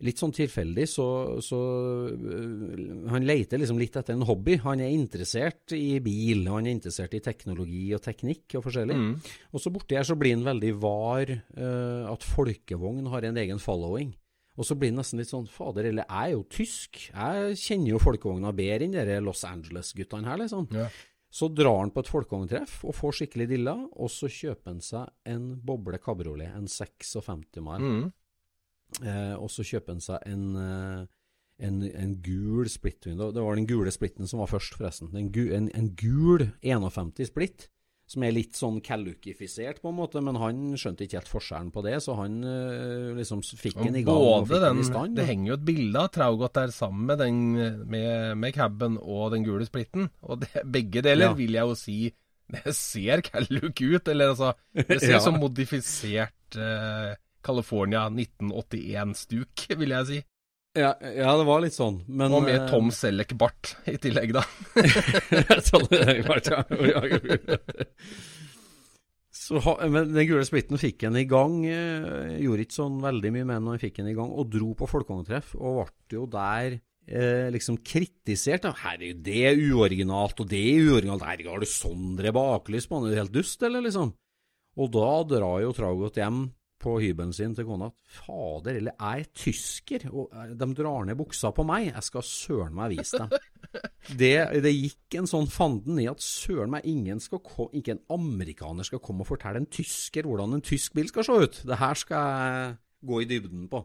Litt 0.00 0.20
sånn 0.20 0.32
tilfeldig, 0.32 0.86
så, 0.88 1.06
så 1.44 1.58
øh, 2.08 3.08
Han 3.12 3.26
leter 3.28 3.60
liksom 3.60 3.80
litt 3.80 3.98
etter 4.00 4.16
en 4.16 4.24
hobby. 4.24 4.56
Han 4.64 4.80
er 4.80 4.94
interessert 4.94 5.74
i 5.76 5.98
bil, 6.04 6.46
han 6.48 6.64
er 6.64 6.76
interessert 6.78 7.16
i 7.18 7.20
teknologi 7.24 7.90
og 7.96 8.00
teknikk 8.06 8.56
og 8.56 8.64
forskjellig. 8.64 8.96
Mm. 8.96 9.12
Og 9.52 9.60
så 9.60 9.72
borti 9.74 9.98
her 9.98 10.08
så 10.08 10.16
blir 10.16 10.38
han 10.38 10.46
veldig 10.46 10.72
var 10.80 11.34
øh, 11.34 12.08
at 12.08 12.24
folkevogn 12.24 13.12
har 13.12 13.28
en 13.28 13.42
egen 13.44 13.60
following. 13.60 14.14
Og 14.60 14.66
så 14.66 14.76
blir 14.76 14.92
han 14.92 14.98
nesten 15.00 15.20
litt 15.20 15.30
sånn 15.30 15.48
Fader, 15.48 15.86
eller 15.88 16.08
jeg 16.08 16.32
er 16.32 16.34
jo 16.34 16.42
tysk. 16.52 17.04
Jeg 17.12 17.60
kjenner 17.60 17.94
jo 17.94 18.02
folkevogna 18.02 18.50
bedre 18.56 18.88
enn 18.88 18.96
de 18.96 19.20
Los 19.24 19.44
Angeles-guttene 19.48 20.28
her, 20.28 20.40
liksom. 20.42 20.66
Ja. 20.76 20.88
Så 21.30 21.46
drar 21.54 21.78
han 21.78 21.92
på 21.94 22.02
et 22.02 22.10
folkevogntreff 22.10 22.80
og 22.82 22.96
får 22.98 23.20
skikkelig 23.20 23.46
dilla, 23.52 23.76
og 23.78 24.10
så 24.10 24.28
kjøper 24.28 24.72
han 24.72 24.80
seg 24.82 25.12
en 25.30 25.52
boble 25.62 26.00
kabriolet, 26.02 26.50
en 26.58 26.66
56 26.68 27.60
mann. 27.62 27.86
Mm. 27.86 28.08
Eh, 29.04 29.34
og 29.38 29.50
så 29.52 29.62
kjøper 29.66 29.94
han 29.96 30.00
seg 30.04 30.24
en, 30.26 30.46
eh, 30.60 31.02
en, 31.66 31.82
en 31.90 32.14
gul 32.24 32.68
split 32.72 33.06
window. 33.06 33.32
Det 33.32 33.42
var 33.44 33.58
den 33.60 33.68
gule 33.70 33.92
splitten 33.94 34.26
som 34.30 34.40
var 34.42 34.50
først, 34.50 34.74
forresten. 34.78 35.12
En, 35.14 35.28
en, 35.58 35.68
en 35.76 35.90
gul 35.98 36.48
51 36.62 37.28
splitt, 37.30 37.68
som 38.10 38.24
er 38.26 38.32
litt 38.34 38.56
sånn 38.58 38.80
kellukifisert 38.82 39.78
på 39.84 39.92
en 39.92 39.94
måte, 40.00 40.18
men 40.26 40.34
han 40.42 40.62
skjønte 40.74 41.04
ikke 41.06 41.20
helt 41.20 41.30
forskjellen 41.30 41.68
på 41.70 41.84
det, 41.86 41.92
så 42.02 42.16
han 42.18 42.40
eh, 42.42 43.12
liksom 43.20 43.44
fikk 43.46 43.76
den 43.84 44.00
i 44.00 44.02
gang 44.02 44.16
og 44.18 44.48
fikk 44.50 44.64
den 44.64 44.80
i 44.82 44.86
stand. 44.88 45.14
Det 45.20 45.28
henger 45.28 45.52
jo 45.52 45.58
et 45.60 45.68
bilde 45.68 46.02
av 46.02 46.08
Traugot 46.16 46.56
der 46.58 46.72
sammen 46.74 47.06
med, 47.06 47.22
den, 47.22 47.38
med, 47.86 48.34
med 48.42 48.56
caben 48.56 48.98
og 48.98 49.30
den 49.36 49.46
gule 49.46 49.68
splitten, 49.68 50.08
og 50.26 50.42
det, 50.42 50.50
begge 50.66 51.04
deler 51.06 51.30
Ja. 51.30 51.36
vil 51.38 51.54
jeg 51.60 51.70
jo 51.70 51.78
si 51.78 52.00
det 52.50 52.72
ser 52.74 53.20
Kelluk 53.22 53.78
ut, 53.78 54.08
eller 54.10 54.32
altså 54.32 54.48
Det 54.74 54.96
ser 54.98 55.12
Ja. 55.20 55.20
som 55.22 55.36
modifisert 55.38 56.56
eh, 56.58 57.12
California 57.44 58.06
1981-stuk, 58.10 59.66
vil 59.80 59.96
jeg 59.96 60.08
si. 60.10 60.20
Ja, 60.78 60.92
ja, 61.02 61.32
det 61.34 61.46
var 61.48 61.64
litt 61.64 61.74
sånn, 61.74 61.96
men 62.06 62.30
Og 62.36 62.44
med 62.46 62.54
eh, 62.60 62.66
Tom 62.70 62.92
Selleck-bart 62.94 63.72
i 63.90 63.96
tillegg, 63.98 64.30
da. 64.36 64.44
Så, 69.40 69.58
men 69.90 70.12
den 70.14 70.28
gule 70.28 70.44
splitten 70.46 70.78
fikk 70.78 71.08
han 71.08 71.18
i 71.18 71.24
gang. 71.26 71.64
eh, 71.66 72.36
Gjorde 72.44 72.66
ikke 72.66 72.76
sånn 72.76 73.00
veldig 73.02 73.32
mye 73.34 73.48
med 73.48 73.56
den 73.56 73.66
når 73.66 73.76
han 73.76 73.82
fikk 73.82 73.98
den 73.98 74.12
i 74.12 74.14
gang, 74.14 74.30
og 74.30 74.46
dro 74.52 74.70
på 74.78 74.86
folkevogntreff. 74.90 75.56
Og 75.58 75.90
ble 76.06 76.20
jo 76.20 76.28
der 76.30 76.78
eh, 76.78 77.50
liksom 77.50 77.80
kritisert. 77.82 78.68
da. 78.68 78.94
det 79.00 79.42
er 79.50 79.58
uoriginalt, 79.72 80.38
og 80.38 80.50
det 80.50 80.60
er 80.60 80.86
uoriginalt. 80.86 81.26
Herregud, 81.26 81.50
har 81.56 81.66
du 81.66 81.70
Sondre 81.70 82.34
baklys 82.36 82.86
på, 82.86 83.00
han 83.00 83.10
er 83.10 83.16
jo 83.16 83.22
helt 83.24 83.36
dust, 83.40 83.62
eller 83.66 83.82
liksom? 83.86 84.14
Og 84.78 84.90
da 84.94 85.10
drar 85.26 85.64
jo 85.64 85.74
Tragot 85.74 86.20
hjem 86.20 86.44
på 86.80 86.96
hybelen 87.02 87.32
sin 87.36 87.54
til 87.56 87.66
kona 87.68 87.90
at 87.90 88.14
fader, 88.20 88.78
eller 88.80 88.96
jeg 88.96 89.24
er 89.24 89.30
tysker, 89.36 90.06
og 90.10 90.34
eh, 90.34 90.54
de 90.58 90.68
drar 90.78 91.06
ned 91.08 91.18
buksa 91.20 91.52
på 91.56 91.64
meg, 91.68 91.90
jeg 91.90 92.06
skal 92.06 92.26
søren 92.26 92.76
meg 92.76 92.96
vise 92.96 93.22
dem. 93.24 93.34
Det, 94.10 94.34
det 94.64 94.70
gikk 94.72 95.14
en 95.20 95.28
sånn 95.30 95.44
fanden 95.46 96.00
i 96.02 96.08
at 96.10 96.18
søren 96.24 96.72
meg 96.72 96.86
ingen 96.90 97.20
skal 97.22 97.38
kom, 97.46 97.68
ikke 97.76 97.92
en 97.94 98.00
amerikaner 98.16 98.88
skal 98.88 98.98
komme 99.04 99.22
og 99.22 99.28
fortelle 99.28 99.60
en 99.60 99.68
tysker 99.70 100.26
hvordan 100.26 100.56
en 100.56 100.64
tysk 100.66 100.96
bil 100.96 101.06
skal 101.06 101.28
se 101.28 101.36
ut. 101.38 101.58
Det 101.68 101.78
her 101.78 102.00
skal 102.00 102.24
jeg 102.26 102.72
gå 103.06 103.20
i 103.22 103.28
dybden 103.30 103.68
på. 103.70 103.84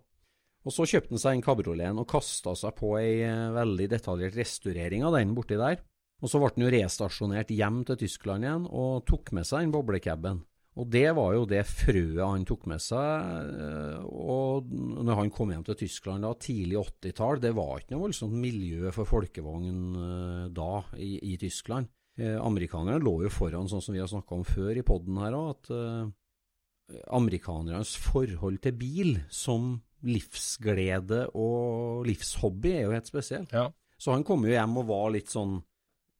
Og 0.65 0.73
så 0.73 0.87
kjøpte 0.89 1.13
han 1.13 1.21
seg 1.21 1.37
en 1.37 1.45
kabrioleten 1.45 2.01
og 2.01 2.09
kasta 2.09 2.55
seg 2.57 2.73
på 2.79 2.95
ei 2.97 3.19
eh, 3.27 3.51
veldig 3.53 3.89
detaljert 3.91 4.39
restaurering 4.39 5.05
av 5.05 5.19
den 5.19 5.35
borti 5.37 5.59
der. 5.61 5.77
Og 6.23 6.31
så 6.31 6.41
ble 6.41 6.49
han 6.55 6.65
jo 6.65 6.73
restasjonert 6.73 7.53
hjem 7.53 7.83
til 7.85 7.99
Tyskland 8.01 8.47
igjen 8.47 8.65
og 8.65 9.03
tok 9.05 9.29
med 9.35 9.45
seg 9.45 9.65
den 9.65 9.75
boblecaben. 9.75 10.41
Og 10.75 10.89
det 10.91 11.07
var 11.15 11.31
jo 11.37 11.45
det 11.47 11.61
frøet 11.69 12.19
han 12.19 12.43
tok 12.47 12.65
med 12.67 12.81
seg. 12.83 13.27
eh, 13.63 14.01
Og 14.03 14.67
når 14.75 15.21
han 15.21 15.31
kom 15.31 15.53
hjem 15.53 15.63
til 15.69 15.77
Tyskland 15.85 16.27
da, 16.27 16.33
tidlig 16.35 16.81
80-tall, 16.81 17.39
det 17.39 17.53
var 17.55 17.79
ikke 17.79 17.95
noe 17.95 18.07
voldsomt 18.09 18.35
miljø 18.35 18.91
for 18.95 19.07
folkevogn 19.07 19.79
eh, 20.01 20.43
da 20.55 20.71
i, 20.99 21.13
i 21.31 21.37
Tyskland. 21.39 21.87
Eh, 22.19 22.35
amerikanerne 22.39 22.99
lå 23.03 23.21
jo 23.25 23.31
foran, 23.31 23.69
sånn 23.71 23.83
som 23.83 23.95
vi 23.95 24.03
har 24.03 24.11
snakka 24.11 24.35
om 24.35 24.43
før 24.47 24.75
i 24.75 24.83
poden 24.87 25.19
her 25.23 25.35
òg, 25.35 25.49
at 25.55 25.71
eh, 25.75 26.99
amerikanernes 27.15 27.95
forhold 27.97 28.59
til 28.63 28.75
bil 28.79 29.15
som 29.33 29.77
livsglede 30.05 31.25
og 31.33 32.05
livshobby 32.05 32.75
er 32.75 32.83
jo 32.85 32.93
helt 32.93 33.09
spesielt. 33.09 33.55
Ja. 33.55 33.69
Så 33.97 34.11
han 34.13 34.27
kom 34.27 34.43
jo 34.45 34.51
hjem 34.53 34.75
og 34.81 34.89
var 34.91 35.07
litt 35.15 35.31
sånn 35.31 35.57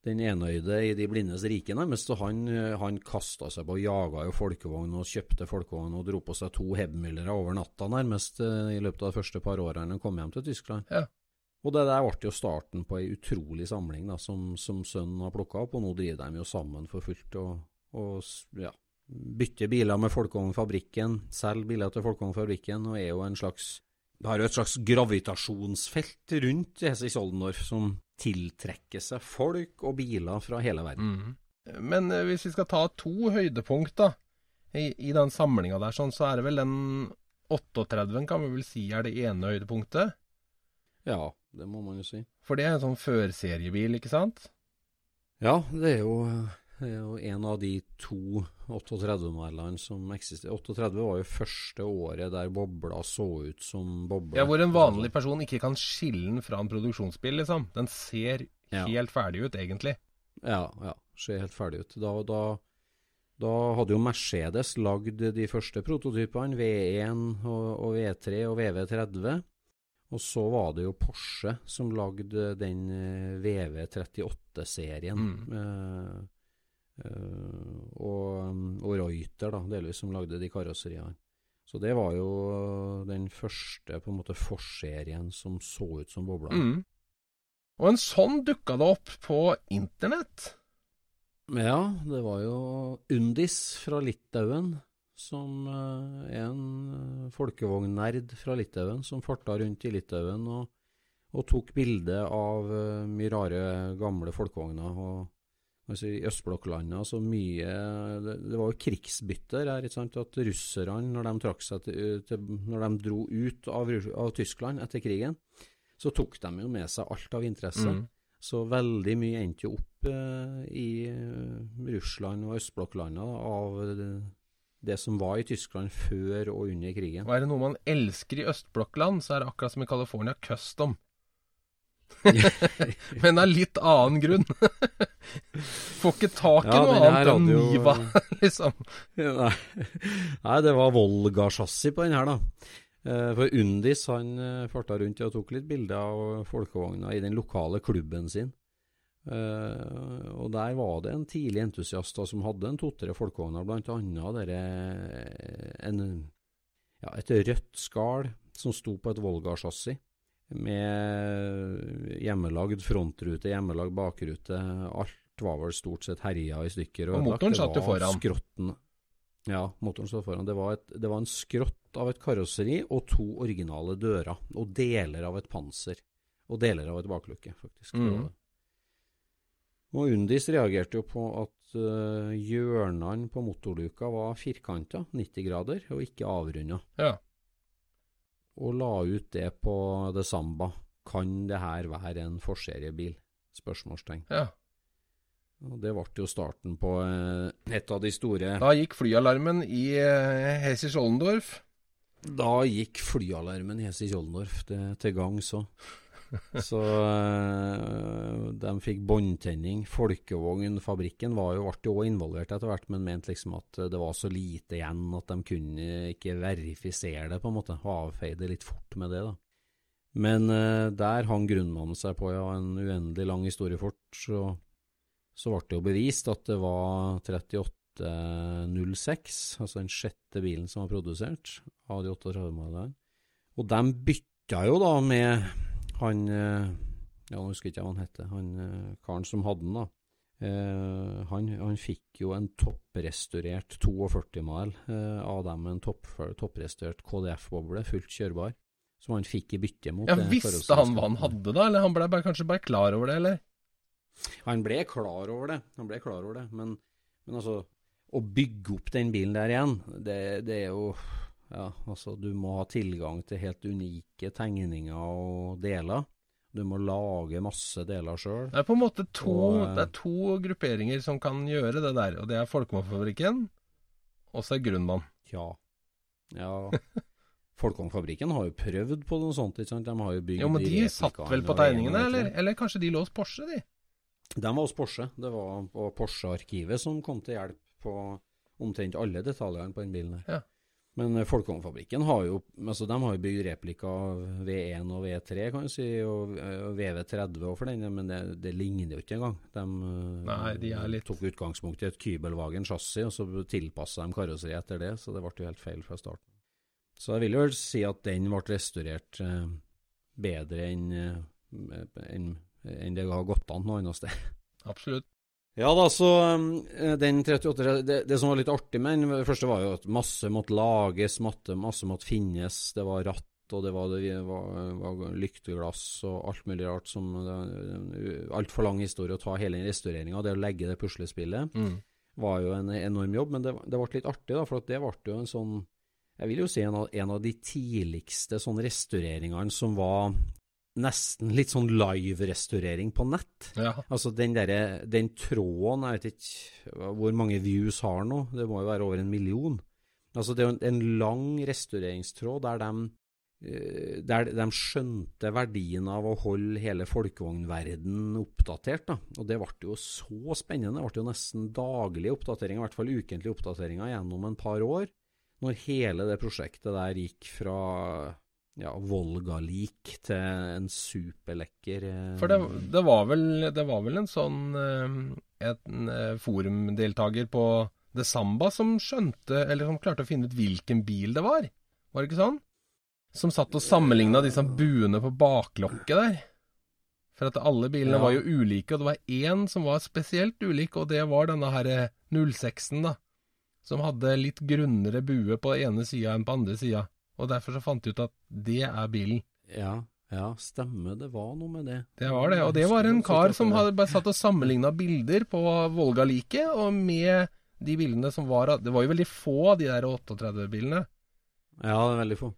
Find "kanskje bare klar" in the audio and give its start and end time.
252.25-252.95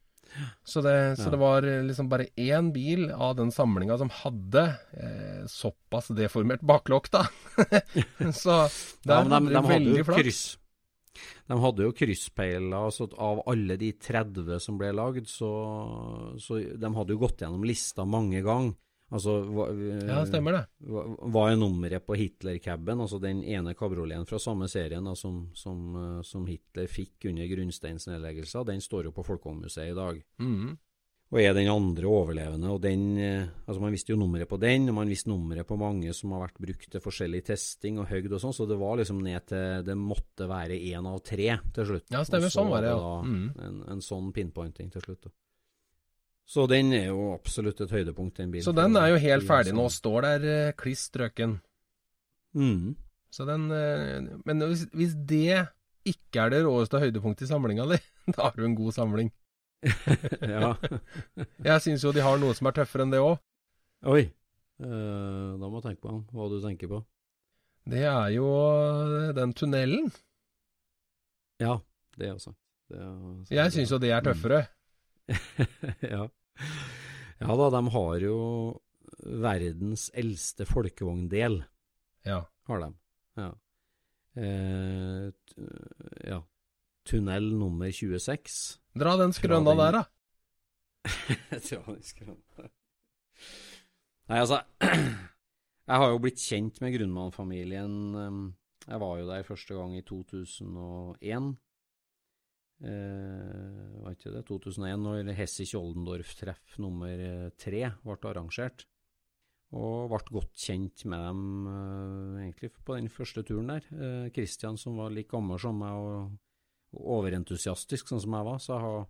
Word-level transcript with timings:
Så, 0.67 0.81
det, 0.85 1.17
så 1.17 1.31
det 1.33 1.39
var 1.41 1.65
liksom 1.65 2.09
bare 2.11 2.27
én 2.35 2.71
bil 2.75 3.07
av 3.11 3.35
den 3.39 3.49
samlinga 3.51 3.97
som 3.97 4.11
hadde 4.13 4.63
eh, 4.93 5.45
såpass 5.49 6.11
deformert 6.13 6.61
baklokk, 6.61 7.09
da. 7.13 7.23
så 8.41 8.67
der 9.07 9.23
Ja, 9.23 9.23
men 9.23 9.47
de, 9.47 9.49
de 9.49 9.55
de 9.55 9.55
hadde 9.55 9.71
veldig 9.71 10.01
jo 10.03 10.07
kryss. 10.11 10.43
De 11.47 11.59
hadde 11.63 11.85
jo 11.85 11.93
krysspeiler. 11.95 12.75
Altså 12.75 13.07
av 13.17 13.43
alle 13.47 13.77
de 13.79 13.93
30 13.93 14.59
som 14.63 14.77
ble 14.79 14.91
lagd, 14.95 15.29
så, 15.31 15.51
så 16.41 16.59
De 16.59 16.91
hadde 16.97 17.15
jo 17.15 17.21
gått 17.23 17.41
gjennom 17.43 17.63
lista 17.67 18.05
mange 18.05 18.43
ganger. 18.45 18.75
Altså 19.07 19.37
hva, 19.47 19.69
Ja, 20.03 20.17
stemmer 20.27 20.51
det. 20.57 20.63
hva, 20.83 21.05
hva 21.31 21.45
er 21.47 21.55
nummeret 21.55 22.03
på 22.03 22.17
Hitler-caben? 22.19 22.99
Altså 22.99 23.21
den 23.23 23.39
ene 23.47 23.71
kabrioleten 23.79 24.27
fra 24.27 24.35
samme 24.43 24.67
serien 24.67 25.07
da, 25.07 25.13
som, 25.15 25.45
som, 25.55 25.77
eh, 25.95 26.17
som 26.27 26.43
Hitler 26.49 26.89
fikk 26.91 27.29
under 27.31 27.47
grunnsteinsnedleggelser, 27.47 28.65
den 28.67 28.83
står 28.83 29.07
jo 29.07 29.13
på 29.15 29.23
Folkevognmuseet 29.29 29.93
i 29.93 29.95
dag. 29.95 30.19
Mhm. 30.43 30.75
Og 31.27 31.41
er 31.41 31.51
den 31.57 31.67
andre 31.67 32.07
overlevende. 32.07 32.69
og 32.71 32.81
den, 32.81 33.17
eh, 33.19 33.47
altså 33.67 33.81
Man 33.81 33.91
visste 33.91 34.13
jo 34.13 34.17
nummeret 34.17 34.47
på 34.47 34.59
den, 34.59 34.87
og 34.89 34.95
man 34.95 35.09
visste 35.09 35.29
nummeret 35.29 35.67
på 35.67 35.77
mange 35.77 36.13
som 36.15 36.31
har 36.31 36.45
vært 36.45 36.61
brukt 36.63 36.89
til 36.91 37.03
forskjellig 37.03 37.43
testing 37.43 37.99
og 37.99 38.07
høgd 38.07 38.31
og 38.31 38.39
sånn, 38.39 38.55
så 38.55 38.67
det 38.67 38.77
var 38.79 38.95
liksom 38.95 39.19
ned 39.21 39.45
til 39.45 39.83
Det 39.83 39.97
måtte 39.97 40.47
være 40.47 40.79
én 40.79 41.05
av 41.05 41.19
tre 41.21 41.59
til 41.73 41.85
slutt. 41.85 42.07
Ja, 42.09 42.23
stemmer. 42.23 42.49
Sånn 42.49 42.71
var 42.71 42.81
det, 42.81 42.95
ja. 42.95 43.21
Mhm. 43.23 43.51
En, 43.59 43.83
en 43.91 44.01
sånn 44.01 44.31
pinpointing 44.31 44.89
til 44.93 45.03
slutt. 45.03 45.27
Da. 45.27 45.33
Så 46.47 46.63
den 46.71 46.93
er 46.95 47.09
jo 47.09 47.33
absolutt 47.33 47.81
et 47.83 47.91
høydepunkt, 47.91 48.37
den 48.37 48.53
bilen. 48.53 48.63
Så 48.63 48.71
den 48.71 48.95
er 48.95 49.09
jo 49.11 49.19
helt 49.19 49.43
ferdig 49.43 49.73
nå, 49.75 49.89
står 49.91 50.21
der 50.23 50.45
eh, 50.47 50.75
kliss 50.79 51.09
strøken. 51.09 51.57
Mm. 52.55 52.95
Så 53.29 53.43
den 53.45 53.67
eh, 53.75 54.23
Men 54.47 54.63
hvis, 54.63 54.85
hvis 54.95 55.17
det 55.27 55.67
ikke 56.07 56.45
er 56.45 56.53
det 56.53 56.61
råeste 56.63 57.01
høydepunktet 57.03 57.49
i 57.49 57.51
samlinga 57.51 57.83
di, 57.91 57.99
da 58.31 58.47
har 58.47 58.55
du 58.55 58.63
en 58.63 58.77
god 58.79 58.95
samling. 58.95 59.33
ja. 60.53 60.71
Jeg 61.63 61.83
syns 61.85 62.03
jo 62.03 62.13
de 62.15 62.23
har 62.25 62.39
noe 62.41 62.55
som 62.57 62.69
er 62.69 62.77
tøffere 62.79 63.05
enn 63.05 63.13
det 63.13 63.21
òg. 63.23 63.37
Oi. 64.09 64.23
Eh, 64.81 65.51
da 65.57 65.69
må 65.69 65.79
jeg 65.79 65.85
tenke 65.89 66.03
på 66.05 66.15
hva 66.37 66.47
du 66.51 66.57
tenker 66.63 66.91
på. 66.91 67.01
Det 67.87 68.03
er 68.05 68.31
jo 68.35 68.47
eh, 68.47 69.29
den 69.37 69.53
tunnelen. 69.57 70.09
Ja, 71.61 71.77
det 72.17 72.33
også. 72.35 72.53
Det 72.87 72.99
er, 73.01 73.53
Jeg 73.55 73.73
syns 73.75 73.93
jo 73.93 74.01
det 74.01 74.11
er 74.15 74.25
tøffere. 74.25 74.65
ja. 76.15 76.27
ja 77.41 77.55
da, 77.61 77.69
de 77.73 77.81
har 77.95 78.21
jo 78.23 78.37
verdens 79.27 80.07
eldste 80.15 80.67
folkevogndel, 80.69 81.61
Ja. 82.27 82.43
har 82.69 82.83
de. 82.83 82.91
Ja. 83.41 83.49
Eh, 84.37 85.31
ja. 86.27 86.41
Tunnel 87.07 87.49
nummer 87.55 87.89
26. 87.91 88.77
Dra 89.01 89.15
den 89.19 89.33
skrøna 89.35 89.73
den- 89.73 89.81
der, 89.83 89.97
da. 89.99 90.03
Dra 91.69 91.81
den 91.93 92.03
skrøna. 92.03 92.67
Nei, 94.27 94.39
altså 94.41 94.61
Jeg 95.87 96.01
har 96.03 96.09
jo 96.11 96.19
blitt 96.19 96.41
kjent 96.43 96.81
med 96.83 96.97
Grunnmann-familien. 96.97 97.93
um, 98.15 98.41
Jeg 98.87 98.99
var 98.99 99.19
jo 99.21 99.27
der 99.29 99.45
første 99.47 99.75
gang 99.77 99.93
i 99.95 100.01
2001. 100.03 101.53
Eh, 102.77 104.01
var 104.03 104.13
ikke 104.13 104.33
det? 104.35 104.43
2001, 104.45 104.99
når 105.01 105.31
Hessich-Oldendorf-treff 105.39 106.75
nummer 106.83 107.09
eh, 107.23 107.47
tre 107.57 107.87
ble 108.03 108.17
arrangert. 108.29 108.83
Og 109.75 110.11
ble 110.11 110.19
godt 110.41 110.53
kjent 110.61 111.05
med 111.09 111.23
dem 111.25 111.41
eh, 111.71 112.43
egentlig 112.45 112.69
på 112.85 112.99
den 112.99 113.09
første 113.11 113.43
turen 113.47 113.71
der. 113.71 113.87
Eh, 113.95 114.75
som 114.77 114.99
var 114.99 115.09
like 115.15 115.31
gammel 115.31 115.59
som 115.59 115.79
meg 115.81 115.95
og 115.95 116.35
overentusiastisk 116.95 118.09
sånn 118.09 118.23
som 118.23 118.35
jeg 118.37 118.47
var, 118.47 118.59
så 118.63 118.73
jeg 118.73 118.83
har, 118.85 119.07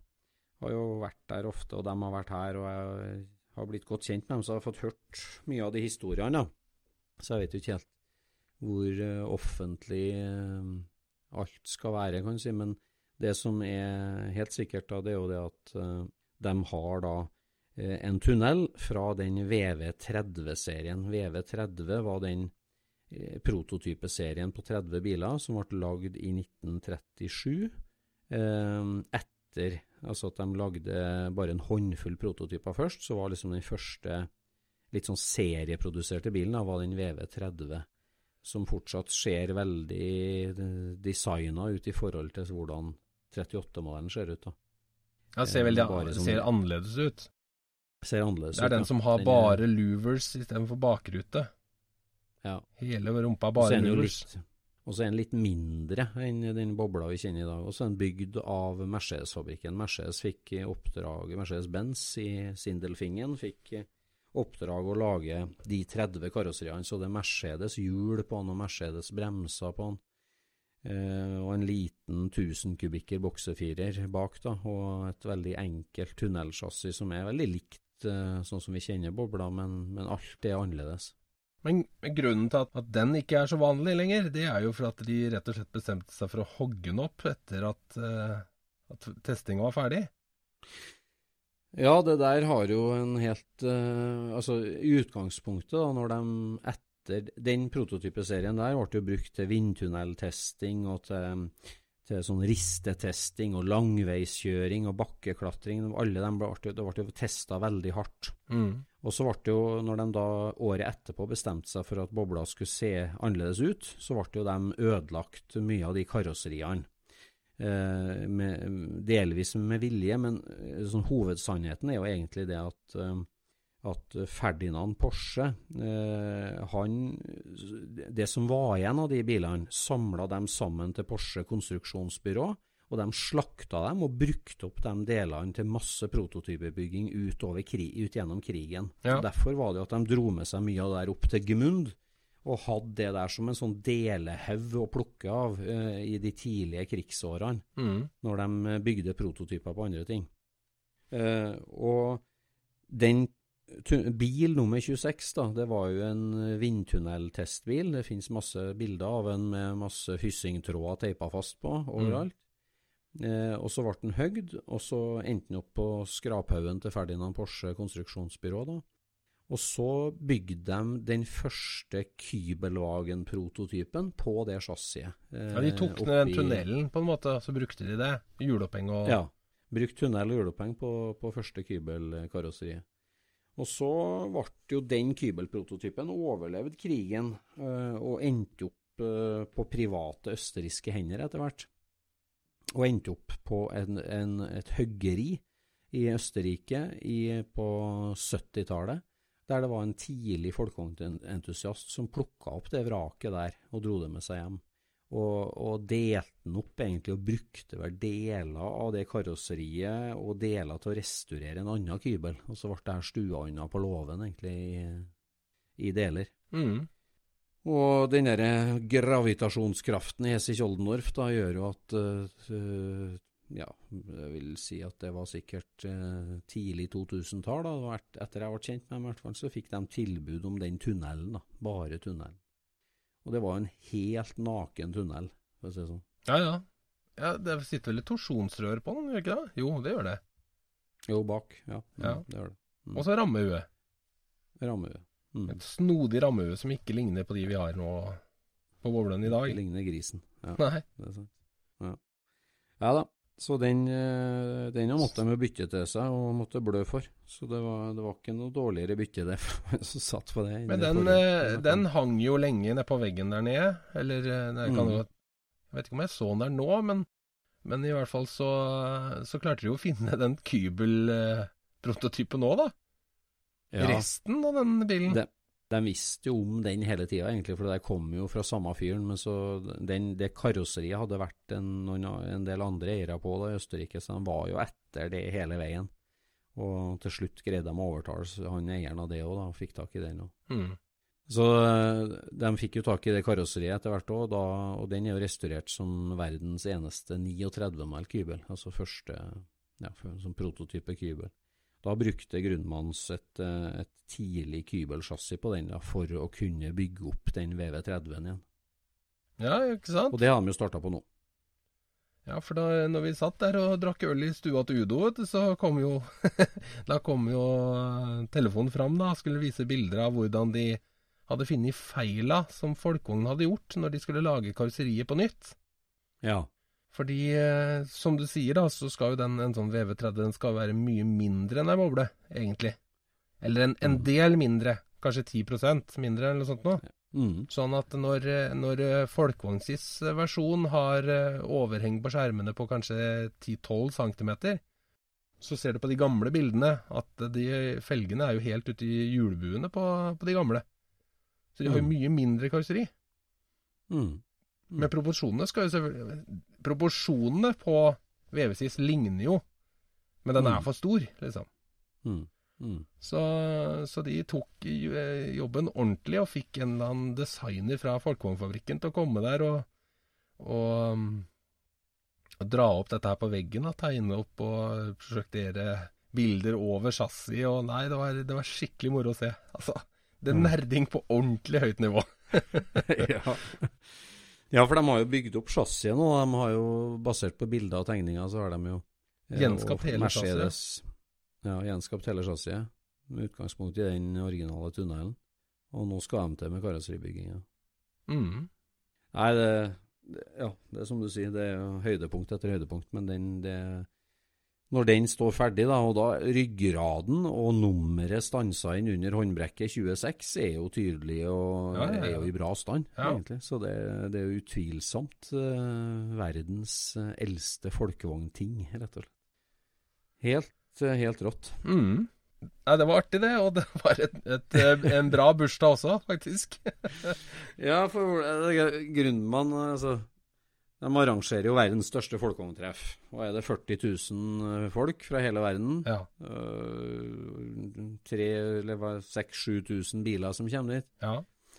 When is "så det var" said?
257.30-257.92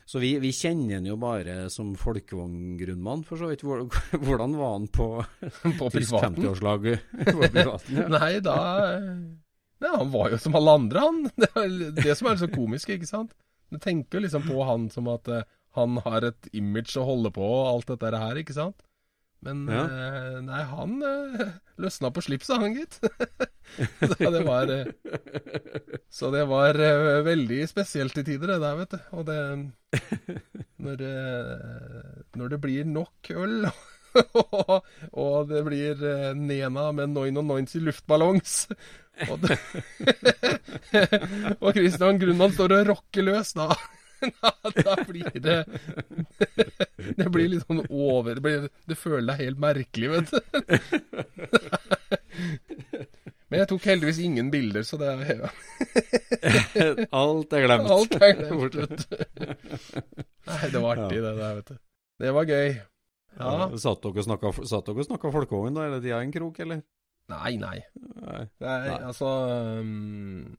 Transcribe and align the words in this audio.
Så 0.09 0.23
vi, 0.23 0.31
vi 0.41 0.55
kjenner 0.57 1.01
han 1.01 1.11
jo 1.11 1.19
bare 1.21 1.67
som 1.73 1.91
folkevogngrunnmann, 1.99 3.27
for 3.29 3.43
så 3.43 3.51
vidt. 3.51 3.67
Hvordan 4.29 4.55
var 4.57 4.79
han 4.79 4.87
på, 4.95 5.11
på 5.83 5.91
tysk 5.93 6.15
50-årslaget? 6.15 7.13
ja. 7.59 7.77
Nei, 8.15 8.33
da 8.45 8.57
ja, 9.83 9.93
Han 9.99 10.15
var 10.15 10.33
jo 10.33 10.39
som 10.43 10.57
alle 10.59 10.79
andre, 10.79 11.03
han. 11.05 11.23
Det 11.35 11.51
er 11.59 11.79
det 11.99 12.17
som 12.19 12.31
er 12.31 12.39
så 12.39 12.49
komisk, 12.55 12.95
ikke 12.95 13.11
sant? 13.11 13.35
Du 13.69 13.77
tenker 13.83 14.23
liksom 14.23 14.47
på 14.47 14.63
han 14.65 14.87
som 14.95 15.11
at 15.13 15.29
uh, 15.29 15.43
han 15.77 15.99
har 16.07 16.31
et 16.31 16.49
image 16.57 16.97
å 16.97 17.05
holde 17.05 17.35
på 17.35 17.45
og 17.45 17.75
alt 17.75 17.91
dette 17.91 18.23
her, 18.23 18.41
ikke 18.41 18.57
sant? 18.57 18.79
Men 19.47 19.69
ja. 19.71 19.85
uh, 19.87 20.39
nei, 20.43 20.63
han 20.67 20.97
uh, 21.07 21.43
løsna 21.79 22.11
på 22.15 22.25
slipset, 22.27 22.59
han 22.59 22.75
gitt. 22.75 22.99
så 24.09 24.33
det 24.35 24.43
var 24.47 24.73
uh, 24.73 24.91
Så 26.11 26.31
det 26.35 26.45
var 26.49 26.79
eh, 26.81 27.21
veldig 27.27 27.61
spesielt 27.69 28.17
i 28.19 28.25
tider, 28.25 28.55
det 28.55 28.63
der, 28.63 28.79
vet 28.81 28.97
du. 28.97 28.99
Og 29.19 29.27
det 29.29 29.39
Når, 30.85 31.05
eh, 31.05 32.25
når 32.39 32.51
det 32.55 32.59
blir 32.63 32.89
nok 32.89 33.31
øl, 33.35 33.69
og, 35.23 35.49
det 35.51 35.63
blir 35.67 36.03
eh, 36.07 36.31
Nena 36.35 36.89
med 36.97 37.13
99 37.15 37.83
luftballongs 37.85 38.55
og, 39.29 39.43
det, 39.43 39.59
og 41.59 41.73
Christian 41.75 42.21
Grunman 42.23 42.55
står 42.55 42.77
og 42.79 42.93
rocker 42.93 43.27
løs, 43.27 43.53
da 43.59 43.73
da 44.87 44.95
blir 45.09 45.41
det 45.43 45.65
Det 47.19 47.29
blir 47.31 47.49
litt 47.53 47.65
sånn 47.67 47.85
over 47.89 48.35
det 48.39 48.43
blir, 48.45 48.69
Du 48.89 48.95
føler 48.99 49.27
deg 49.33 49.45
helt 49.47 49.61
merkelig, 49.63 50.09
vet 50.15 50.29
du. 50.33 50.39
Men 53.49 53.63
jeg 53.63 53.69
tok 53.71 53.87
heldigvis 53.89 54.19
ingen 54.21 54.51
bilder, 54.53 54.83
så 54.85 54.99
det 55.01 55.09
er 55.09 55.19
Alt 57.17 57.55
er 57.57 57.65
glemt. 57.65 57.89
Alt 57.89 58.19
er 58.19 58.35
glemt, 58.37 58.75
vet 58.77 58.93
du. 59.01 59.17
Nei, 60.49 60.65
det 60.75 60.83
var 60.85 60.91
artig, 60.99 61.23
det 61.25 61.33
der, 61.33 61.55
vet 61.57 61.73
du. 61.73 61.77
Det 62.19 62.31
var 62.37 62.45
gøy. 62.51 62.69
Ja. 63.39 63.51
ja 63.55 63.81
satt 63.81 64.03
dere 64.05 64.21
og 64.21 65.07
snakka 65.07 65.33
folkevogn 65.33 65.77
da 65.79 65.87
hele 65.87 66.01
tida 66.03 66.21
i 66.21 66.27
en 66.27 66.35
krok, 66.35 66.61
eller? 66.65 66.83
Nei, 67.29 67.57
nei. 67.61 67.79
nei. 68.25 68.45
nei 68.65 68.79
altså 68.97 69.29
um, 69.81 70.57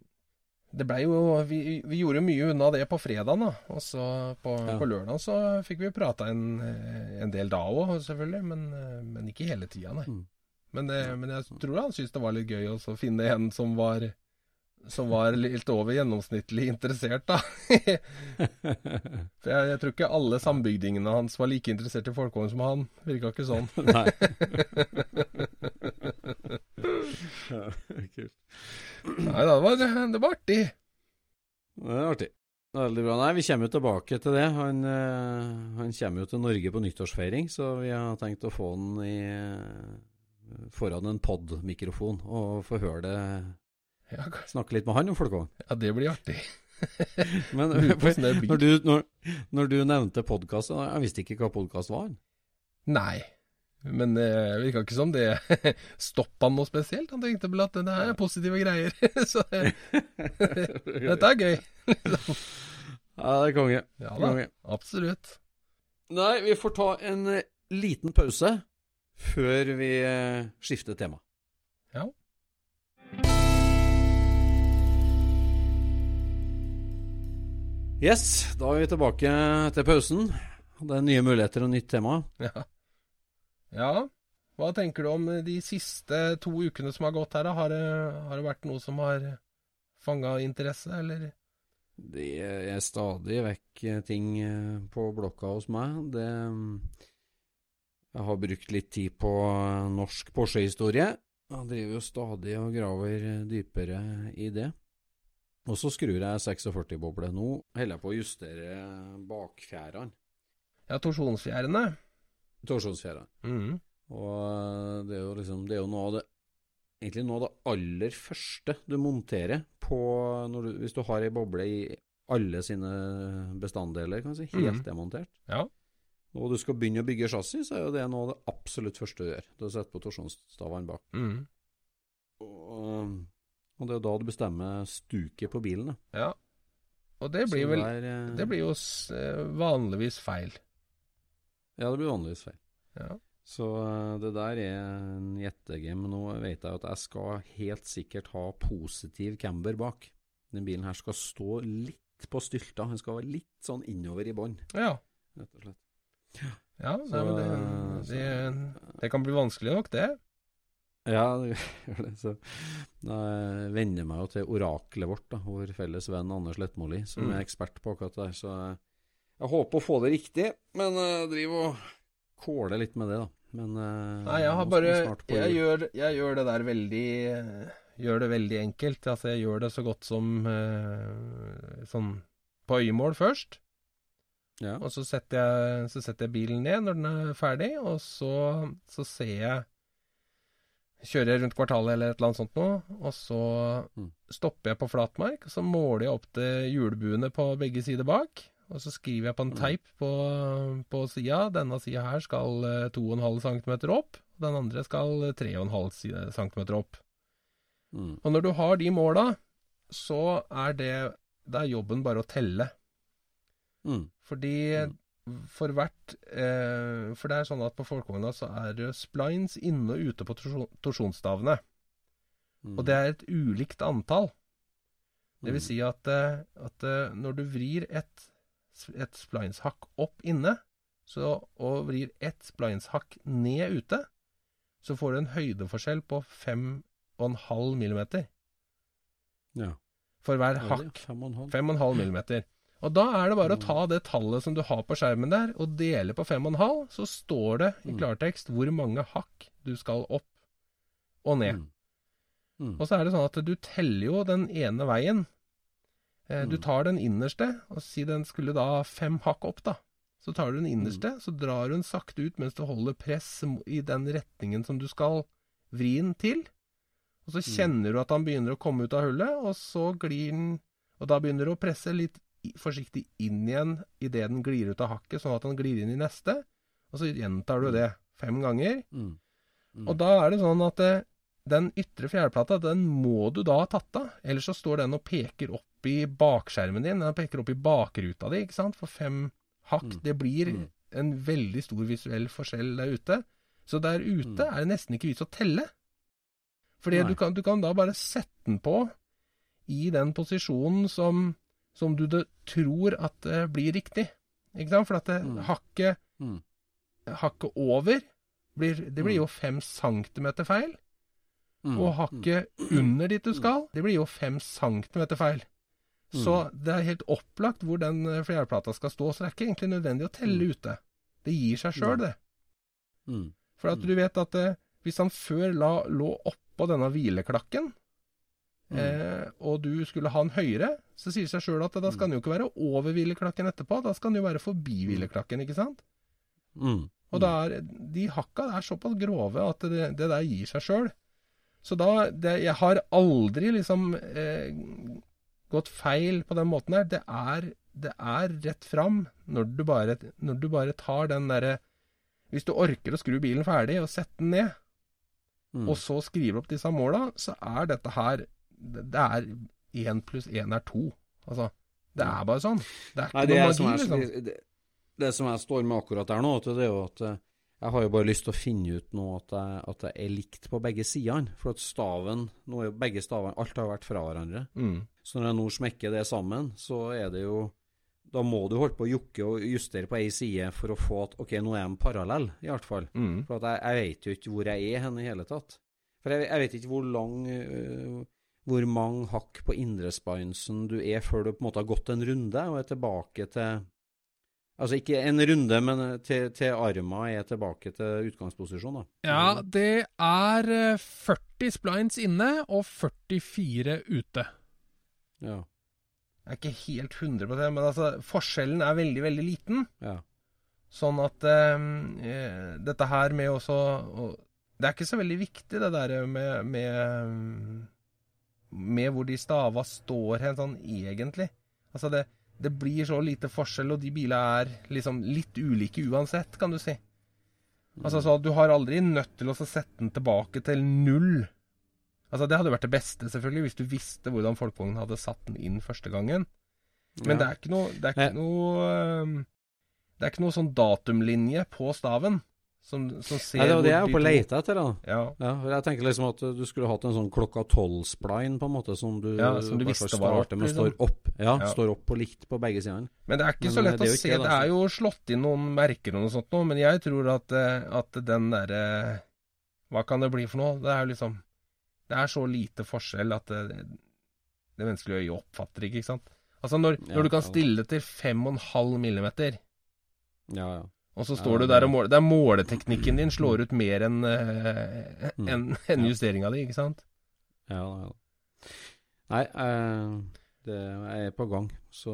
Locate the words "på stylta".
152.32-152.88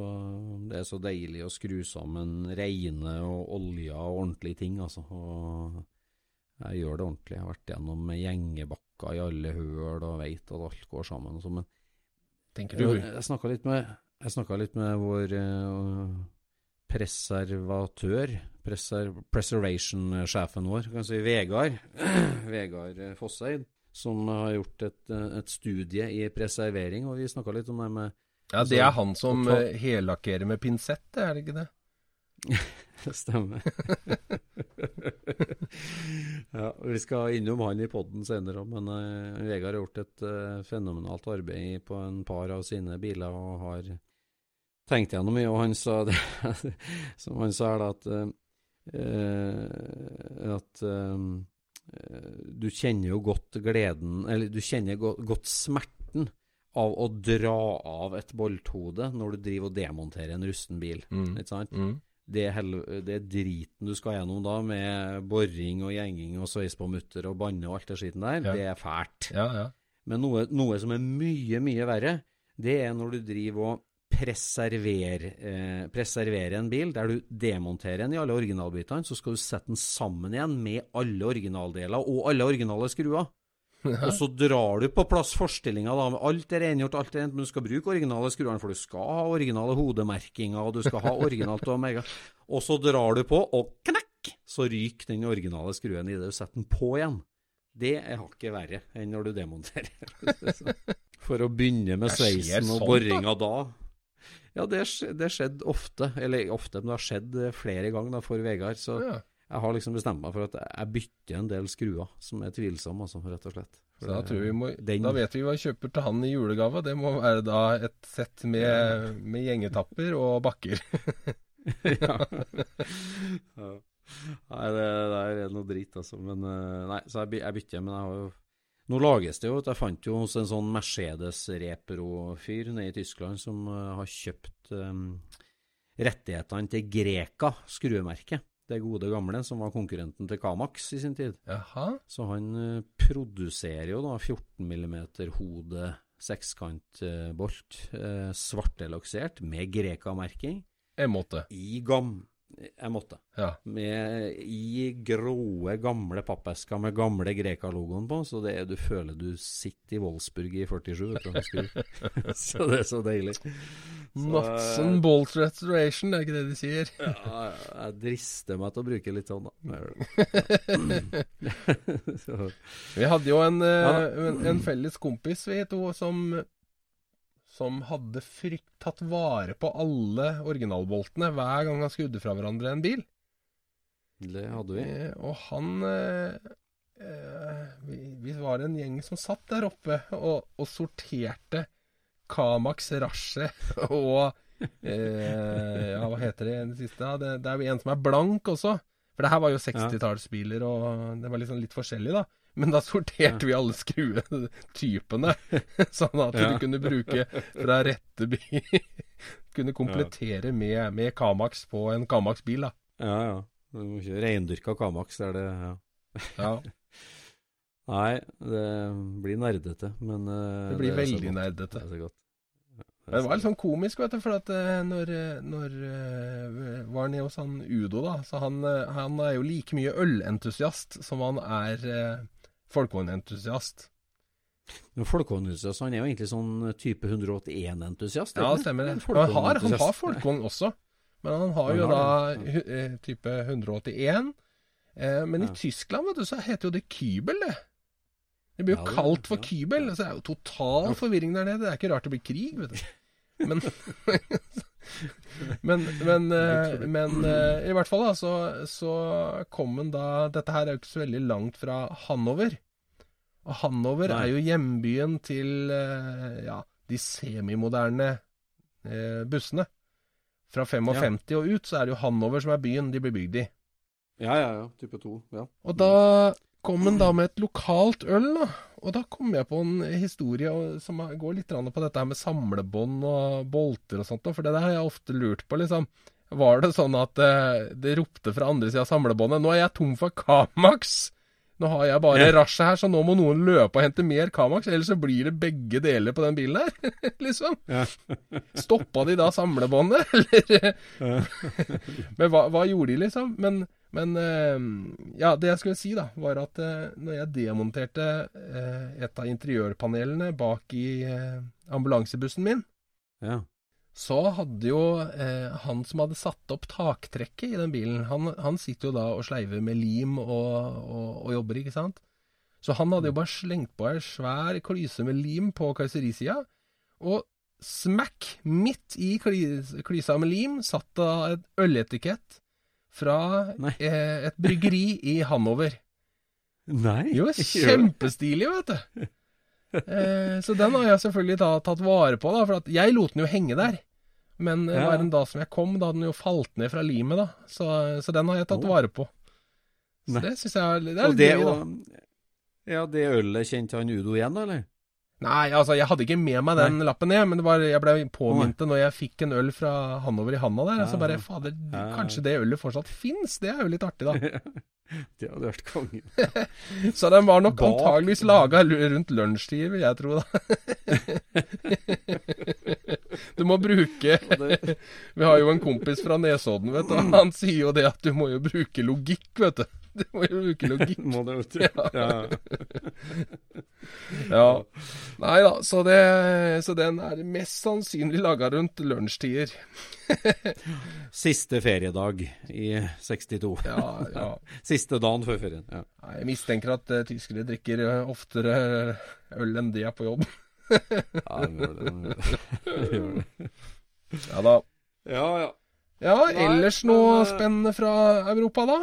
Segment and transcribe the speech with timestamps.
[0.69, 5.03] det er så deilig å skru sammen reine og olja og ordentlige ting, altså.
[5.11, 5.85] Og
[6.63, 7.35] jeg gjør det ordentlig.
[7.35, 11.41] Jeg har vært gjennom gjengebakker i alle høl og veit at alt går sammen og
[11.43, 11.59] sånn.
[11.59, 11.65] Men
[12.55, 13.85] Tenker jeg, du jeg snakka litt med
[14.21, 16.13] jeg litt med vår eh,
[16.91, 18.33] preservatør,
[18.65, 21.79] preser, preservation-sjefen vår, kan si Vegard,
[22.53, 23.65] Vegard eh, Fosseid,
[23.95, 27.91] som har gjort et, eh, et studie i preservering, og vi snakka litt om det
[27.97, 28.15] med
[28.53, 31.69] Ja, det er han som Altså, eh, hellakkerer med pinsett, er det ikke det?
[33.05, 33.61] Det stemmer.
[36.51, 40.23] ja, vi skal innom han i poden senere òg, men uh, Vegard har gjort et
[40.25, 43.91] uh, fenomenalt arbeid på en par av sine biler og har
[44.89, 46.15] tenkt noe mye, og han sa det
[47.23, 48.27] Som han sa, da, at eh,
[48.93, 51.27] eh, at eh,
[52.55, 56.27] du kjenner jo godt gleden Eller du kjenner godt, godt smerten
[56.75, 57.55] av å dra
[57.87, 61.05] av et bolthode når du driver og demonterer en rusten bil.
[61.07, 61.29] Mm.
[61.39, 61.71] Ikke sant?
[61.71, 61.93] Mm.
[62.35, 62.43] det,
[63.07, 67.37] det driten du skal gjennom da, med boring og gjenging og sveis på mutter og
[67.39, 68.55] banne og alt det skiten der, Ja.
[68.57, 69.29] det er fælt.
[69.31, 69.65] Ja, ja.
[70.11, 72.13] Men noe, noe som er mye, mye verre,
[72.59, 73.85] det er når du driver og
[74.15, 79.41] preserverer, eh, preservere en bil, der du demonterer den i alle originalbitene, så skal du
[79.41, 83.27] sette den sammen igjen med alle originaldeler og alle originale skruer.
[83.85, 87.35] Og så drar du på plass forstillinga da, med alt er rengjort, alt er rent,
[87.35, 91.03] men du skal bruke originale skruene, for du skal ha originale hodemerkinger, og du skal
[91.05, 92.01] ha originalt og mega.
[92.49, 96.35] Og så drar du på, og knekk, så ryker den originale skruen i det du
[96.35, 97.21] setter den på igjen.
[97.75, 99.91] Det er hakket verre enn når du demonterer.
[101.25, 103.55] For å begynne med sveisen og boringa da.
[104.55, 104.85] Ja, det,
[105.19, 108.79] det skjedde ofte, eller ofte, men det har skjedd eh, flere ganger da, for Vegard.
[108.79, 109.17] Så ja.
[109.49, 113.07] jeg har liksom bestemt meg for at jeg bytter en del skruer som er tvilsomme,
[113.07, 113.81] altså, rett og slett.
[113.99, 116.81] Så da, vi må, da vet vi hva vi kjøper til han i julegave.
[116.83, 120.81] Det må være da et sett med, med gjengetapper og bakker.
[122.03, 122.17] ja.
[123.59, 123.69] ja.
[124.51, 126.19] Nei, det, det er noe drit, altså.
[126.21, 127.85] Men eh, nei, så jeg, jeg bytter.
[127.85, 128.27] Men jeg har jo
[128.91, 133.41] Nå lages det jo Jeg fant jo hos en sånn Mercedes Repro-fyr nede i Tyskland
[133.41, 135.07] som eh, har kjøpt um,
[135.97, 138.41] rettighetene til Greka skruemerke.
[138.65, 141.35] Det gode gamle som var konkurrenten til Kamax i sin tid.
[141.49, 141.95] Jaha.
[142.09, 144.97] Så han eh, produserer jo da 14 mm
[145.37, 145.91] hode
[146.25, 150.61] sekskantbolt, eh, svartelaksert med Greka-merking.
[150.97, 151.45] En måte.
[151.51, 152.19] I gam...
[152.55, 153.17] Jeg måtte.
[153.35, 153.49] Ja.
[153.67, 159.33] Med, I gråe, gamle pappesker med gamle Greka-logoen på, så det er, du føler du
[159.41, 161.03] sitter i Wolfsburg i 47.
[161.11, 161.89] Vet du, og skriver.
[162.45, 163.35] så det er så deilig.
[164.15, 166.91] Madsen Nuts and restoration, det er ikke det de sier.
[167.03, 169.53] ja, jeg drister meg til å bruke litt sånn, da.
[172.25, 172.49] Så,
[172.95, 173.95] Vi hadde jo en, eh, Ja.
[174.29, 176.23] en, en felles kompis, vi to, som
[177.55, 182.83] som hadde frykt, tatt vare på alle originalboltene hver gang han skrudde fra hverandre en
[182.83, 183.05] bil.
[184.19, 184.83] det hadde vi.
[184.83, 186.35] Eh, og han eh,
[186.99, 191.65] eh, vi, vi var en gjeng som satt der oppe og, og sorterte
[192.31, 193.51] Kamax Rasje
[193.91, 194.33] og
[194.81, 197.03] eh, Ja, hva heter det det siste?
[197.05, 198.77] Ja, Det, det er jo en som er blank også.
[199.15, 202.25] For det her var jo 60-tallsbiler, og det var liksom litt forskjellig, da.
[202.55, 205.33] Men da sorterte vi alle skruetypene,
[205.99, 208.61] sånn at du kunne bruke fra rette bil
[209.55, 212.71] Kunne komplettere med, med Kamax på en Kamax-bil, da.
[212.99, 213.35] Ja, ja.
[213.75, 215.45] Du må ikke reindyrka Kamax, det er det.
[215.61, 215.71] Ja.
[216.39, 216.51] Ja,
[217.85, 218.67] Nei, det
[219.21, 221.81] blir nerdete, men eh, det blir det veldig nerdete.
[221.81, 222.15] Det er så godt.
[223.05, 225.75] Det var litt sånn komisk, vet du, for at eh, når, eh, når
[226.95, 231.21] var nede hos han Udo, da Så han, han er jo like mye ølentusiast som
[231.21, 231.85] han er
[232.75, 233.89] folkevognentusiast.
[234.97, 238.39] Men Folkevognentusiast, han er jo egentlig sånn type 181-entusiast?
[238.41, 238.95] Ja, stemmer det.
[239.05, 240.71] Han har, han har folkevogn også,
[241.25, 244.33] men han har Han jo har da det, eh, type 181.
[244.95, 245.51] Eh, men Ja.
[245.51, 247.55] i Tyskland, vet du, så heter jo det Kybel, det.
[248.57, 249.89] Det blir jo Ja, kalt for ja, Kybel.
[249.91, 251.59] Så det er jo total forvirring der nede.
[251.65, 252.85] Det er ikke rart det blir krig, vet du.
[253.51, 253.59] Men
[255.65, 258.31] Men, men, eh, men eh, i hvert fall da, så,
[258.69, 258.91] så
[259.51, 262.55] kom han da Dette her er jo ikke så veldig langt fra Hannover.
[263.45, 264.21] Og Hannover Nei.
[264.21, 268.09] er jo hjembyen til eh, ja, de semimoderne
[268.85, 269.67] eh, bussene.
[270.55, 273.39] Fra 55 og ut så er det jo Hannover som er byen de blir bygd
[273.43, 273.45] i.
[274.23, 274.65] Ja, ja, ja.
[274.79, 275.15] Type 2.
[275.35, 275.45] Ja.
[275.67, 275.91] Og da
[276.65, 278.47] kom en da med et lokalt øl, da.
[278.85, 283.05] Og da kom jeg på en historie som går litt på dette her med samlebånd
[283.09, 284.29] og bolter og sånt.
[284.29, 285.89] For det der har jeg ofte lurt på, liksom.
[286.35, 289.75] Var det sånn at eh, det ropte fra andre sida av samlebåndet 'Nå er jeg
[289.77, 291.11] tom for Kamax'.
[291.59, 292.31] Nå har jeg bare Ja.
[292.35, 295.39] rasjet her, så nå må noen løpe og hente mer Kamax, ellers så blir det
[295.39, 296.91] begge deler på den bilen her,
[297.25, 297.55] liksom.
[297.71, 297.85] Ja.
[298.59, 300.75] Stoppa de da samlebåndet, eller?
[302.19, 303.35] Men hva, hva gjorde de, liksom?
[303.39, 303.61] Men,
[303.95, 304.67] men eh,
[305.21, 309.29] ja, det jeg skulle si, da, var at eh, når jeg demonterte eh, et av
[309.31, 310.87] interiørpanelene bak i
[311.71, 312.65] ambulansebussen min,
[313.23, 313.39] ja.
[313.95, 318.59] Så hadde jo eh, han som hadde satt opp taktrekket i den bilen, han, han
[318.59, 322.01] sitter jo da og sleiver med lim og, og, og jobber, ikke sant?
[322.65, 326.41] Så han hadde jo bare slengt på ei svær klyse med lim på karosserisida,
[327.05, 327.23] og
[327.63, 332.41] smack midt i klysa med lim satt da et øletikett
[332.95, 333.17] fra
[333.77, 335.75] eh, et bryggeri i Hanover.
[336.65, 337.13] Nei?
[337.13, 339.05] Jo, kjempestilig, vet du.
[339.75, 343.15] Eh, så den har jeg selvfølgelig da tatt vare på, da, for at jeg lot
[343.15, 343.77] den jo henge der.
[344.37, 344.89] Men Ja.
[344.89, 347.27] var den da som jeg kom, da hadde den jo falt ned fra limet, da.
[347.47, 347.67] Så,
[348.03, 348.71] så den har jeg tatt oh.
[348.73, 349.07] vare på.
[350.05, 350.23] Så Nei.
[350.27, 351.53] det syns jeg er, det er litt gøy, da.
[351.53, 352.01] og,
[352.75, 354.65] ja, det ølet kjente han Udo igjen, eller?
[355.25, 357.91] Nei, altså, jeg hadde ikke med meg den lappen jeg, men det var, jeg ble
[358.13, 359.71] påminnet når jeg fikk en øl fra
[360.05, 360.77] Hanover i handa der.
[360.83, 361.79] Ja, Så bare fader, Ja.
[361.97, 363.31] kanskje det ølet fortsatt fins?
[363.43, 364.13] Det er jo litt artig, da.
[365.17, 366.05] Det hadde vært kongen.
[366.99, 370.25] Så den var nok Bak- antageligvis laga rundt lunsjtider, vil jeg tro, da.
[373.35, 374.17] Du må bruke
[375.15, 376.95] Vi har jo en kompis fra Nesodden, vet du.
[376.99, 379.67] og Han sier jo det at du må jo bruke logikk, vet du.
[379.99, 381.01] Du må jo bruke logikk.
[381.07, 381.59] Må det, vet du.
[381.95, 382.17] Ja.
[384.31, 384.63] Ja.
[385.21, 385.97] Nei da, så, det,
[386.65, 389.51] så den er mest sannsynlig laga rundt lunsjtider.
[391.25, 392.71] Siste feriedag i
[393.05, 393.51] 62.
[393.67, 394.25] Ja, ja.
[394.65, 395.67] Siste dagen før ferien.
[395.69, 395.83] Ja.
[396.01, 398.55] Nei, Jeg mistenker at uh, tyskere drikker eh, oftere
[399.37, 400.25] øl enn de er på jobb.
[400.65, 403.29] Ja, de gjør det.
[404.31, 404.57] Ja da.
[405.05, 405.53] Ja, ja.
[406.03, 407.91] Ja, Nei, ellers men, noe eh, spennende fra
[408.33, 408.79] Europa, da?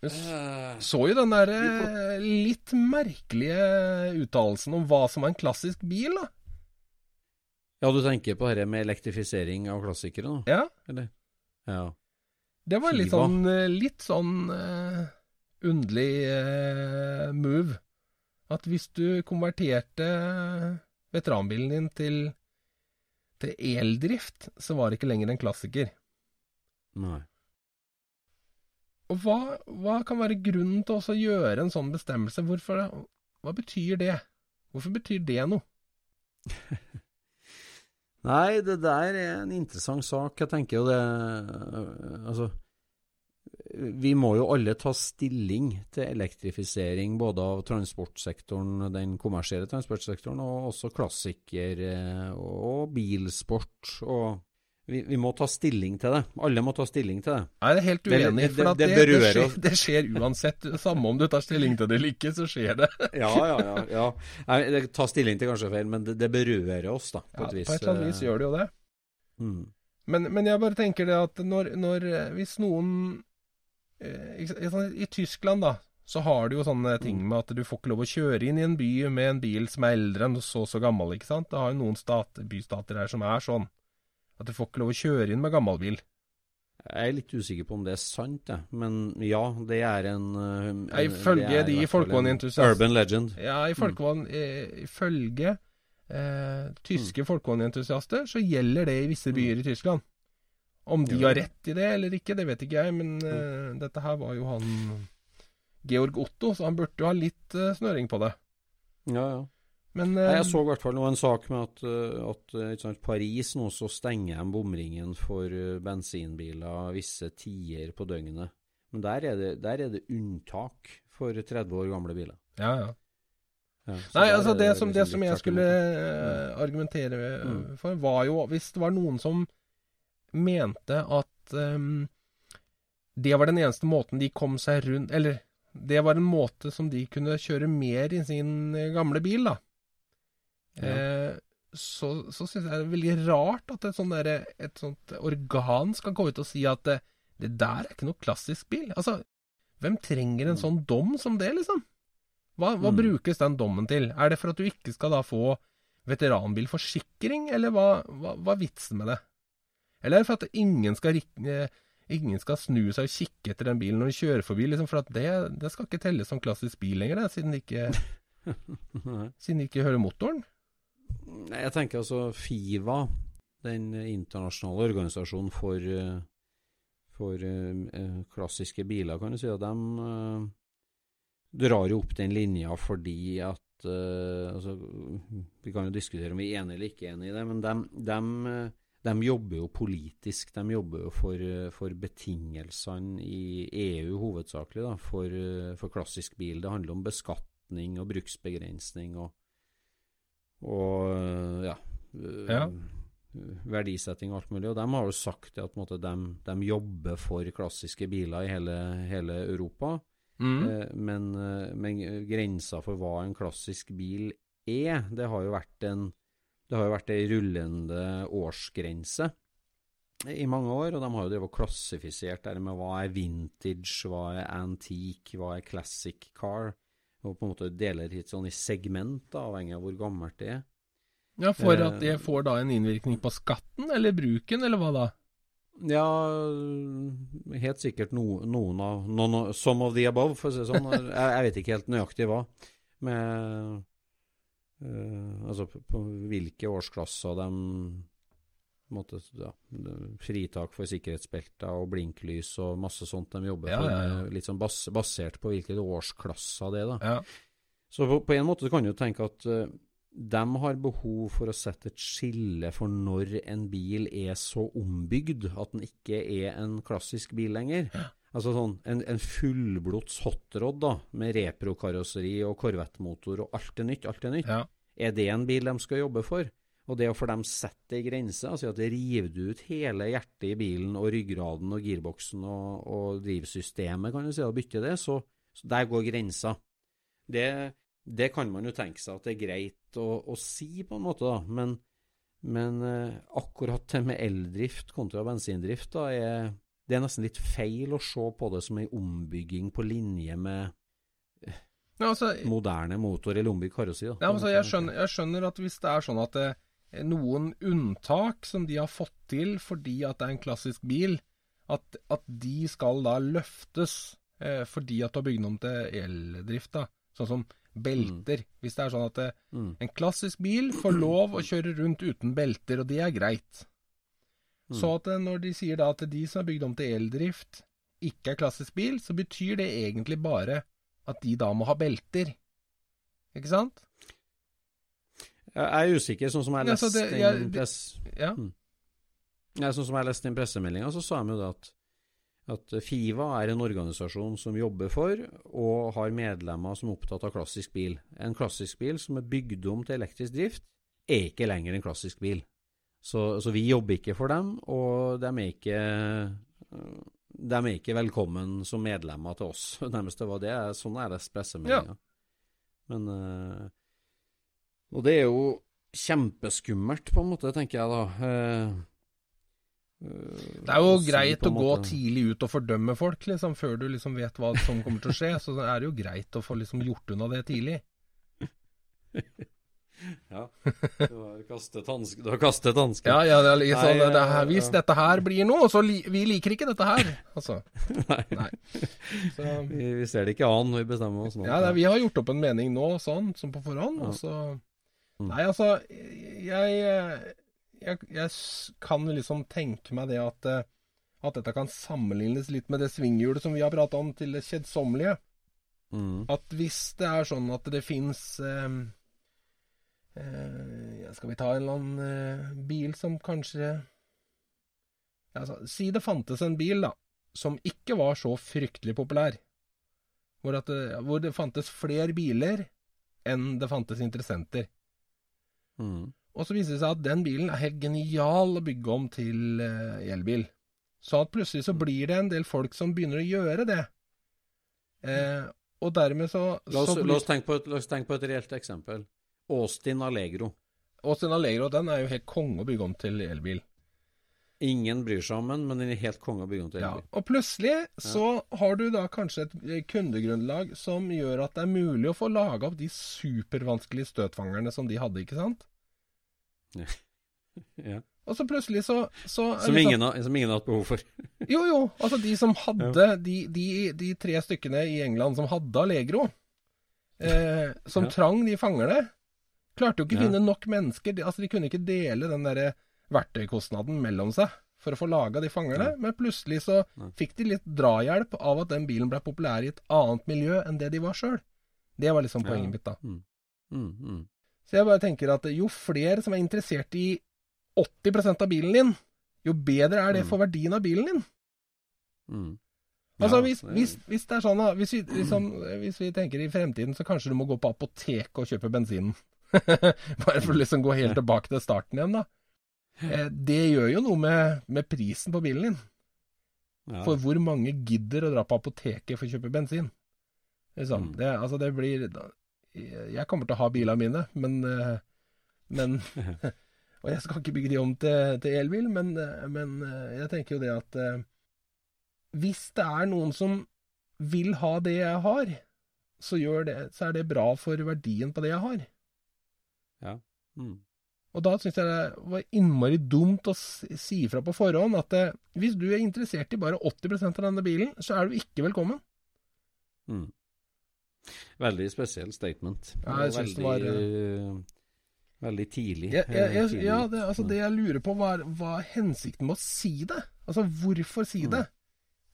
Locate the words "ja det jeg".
336.90-337.50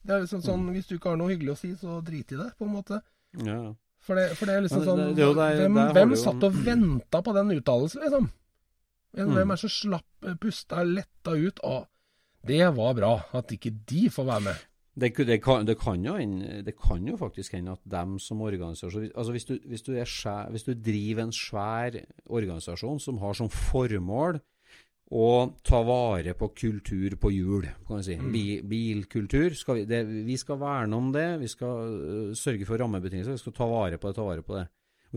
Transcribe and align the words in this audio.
Det 0.03 0.15
er 0.15 0.25
liksom 0.25 0.41
sånn, 0.43 0.65
mm. 0.65 0.73
Hvis 0.75 0.89
du 0.89 0.97
ikke 0.97 1.13
har 1.13 1.21
noe 1.21 1.31
hyggelig 1.31 1.53
å 1.53 1.59
si, 1.61 1.71
så 1.79 2.01
drit 2.03 2.33
i 2.35 2.39
det, 2.39 2.49
på 2.59 2.67
en 2.67 2.73
måte. 2.75 2.99
Ja. 3.47 3.61
For 4.03 4.19
det, 4.19 4.27
for 4.39 4.49
det 4.49 4.57
er 4.57 4.65
liksom 4.65 4.83
sånn 4.83 5.05
det, 5.15 5.23
det, 5.23 5.47
Hvem, 5.61 5.79
hvem 5.95 6.17
satt 6.19 6.43
og 6.47 6.59
venta 6.67 7.23
på 7.23 7.35
den 7.35 7.55
uttalelsen, 7.55 8.03
liksom? 8.03 8.27
Hvem 9.15 9.31
mm. 9.31 9.39
er 9.39 9.47
det 9.53 9.59
som 9.63 9.73
slapp, 9.77 10.09
eh, 10.27 10.35
pusta 10.43 10.83
letta 10.83 11.37
ut? 11.39 11.63
av 11.63 11.85
det 12.47 12.63
var 12.75 12.95
bra 12.95 13.13
at 13.35 13.51
ikke 13.51 13.73
de 13.89 14.07
får 14.13 14.27
være 14.27 14.45
med. 14.47 14.65
Det, 14.97 15.11
det, 15.27 15.37
kan, 15.45 15.65
det, 15.65 15.75
kan, 15.77 16.01
jo, 16.01 16.15
det 16.65 16.73
kan 16.73 17.05
jo 17.05 17.17
faktisk 17.19 17.53
hende 17.53 17.75
at 17.77 17.83
dem 17.85 18.15
som 18.19 18.41
organisasjon 18.41 19.11
altså 19.13 19.35
hvis 19.35 19.45
du, 19.45 19.57
hvis, 19.69 19.83
du 19.85 19.91
skjær, 19.93 20.49
hvis 20.49 20.65
du, 20.65 20.73
driver 20.73 21.27
en 21.27 21.33
svær 21.35 21.99
organisasjon 22.25 22.99
som 23.03 23.19
har 23.21 23.37
som 23.37 23.51
formål 23.53 24.39
å 25.13 25.27
ta 25.63 25.83
vare 25.87 26.33
på 26.35 26.49
kultur 26.51 27.13
på 27.21 27.31
hjul, 27.31 27.67
kan 27.87 28.01
vi 28.01 28.07
si. 28.07 28.17
Mm. 28.19 28.33
bilkultur. 28.67 29.53
Skal 29.55 29.85
vi, 29.85 30.01
vi, 30.27 30.35
skal 30.39 30.59
verne 30.59 30.97
om 30.97 31.13
det. 31.15 31.27
Vi 31.39 31.47
skal 31.47 31.93
uh, 31.93 32.33
sørge 32.35 32.67
for 32.67 32.81
rammebetingelser. 32.81 33.37
Vi 33.37 33.43
skal 33.45 33.55
ta 33.55 33.69
vare 33.71 34.01
på 34.01 34.09
det, 34.09 34.17
ta 34.17 34.25
vare 34.27 34.43
på 34.43 34.57
det. 34.57 34.65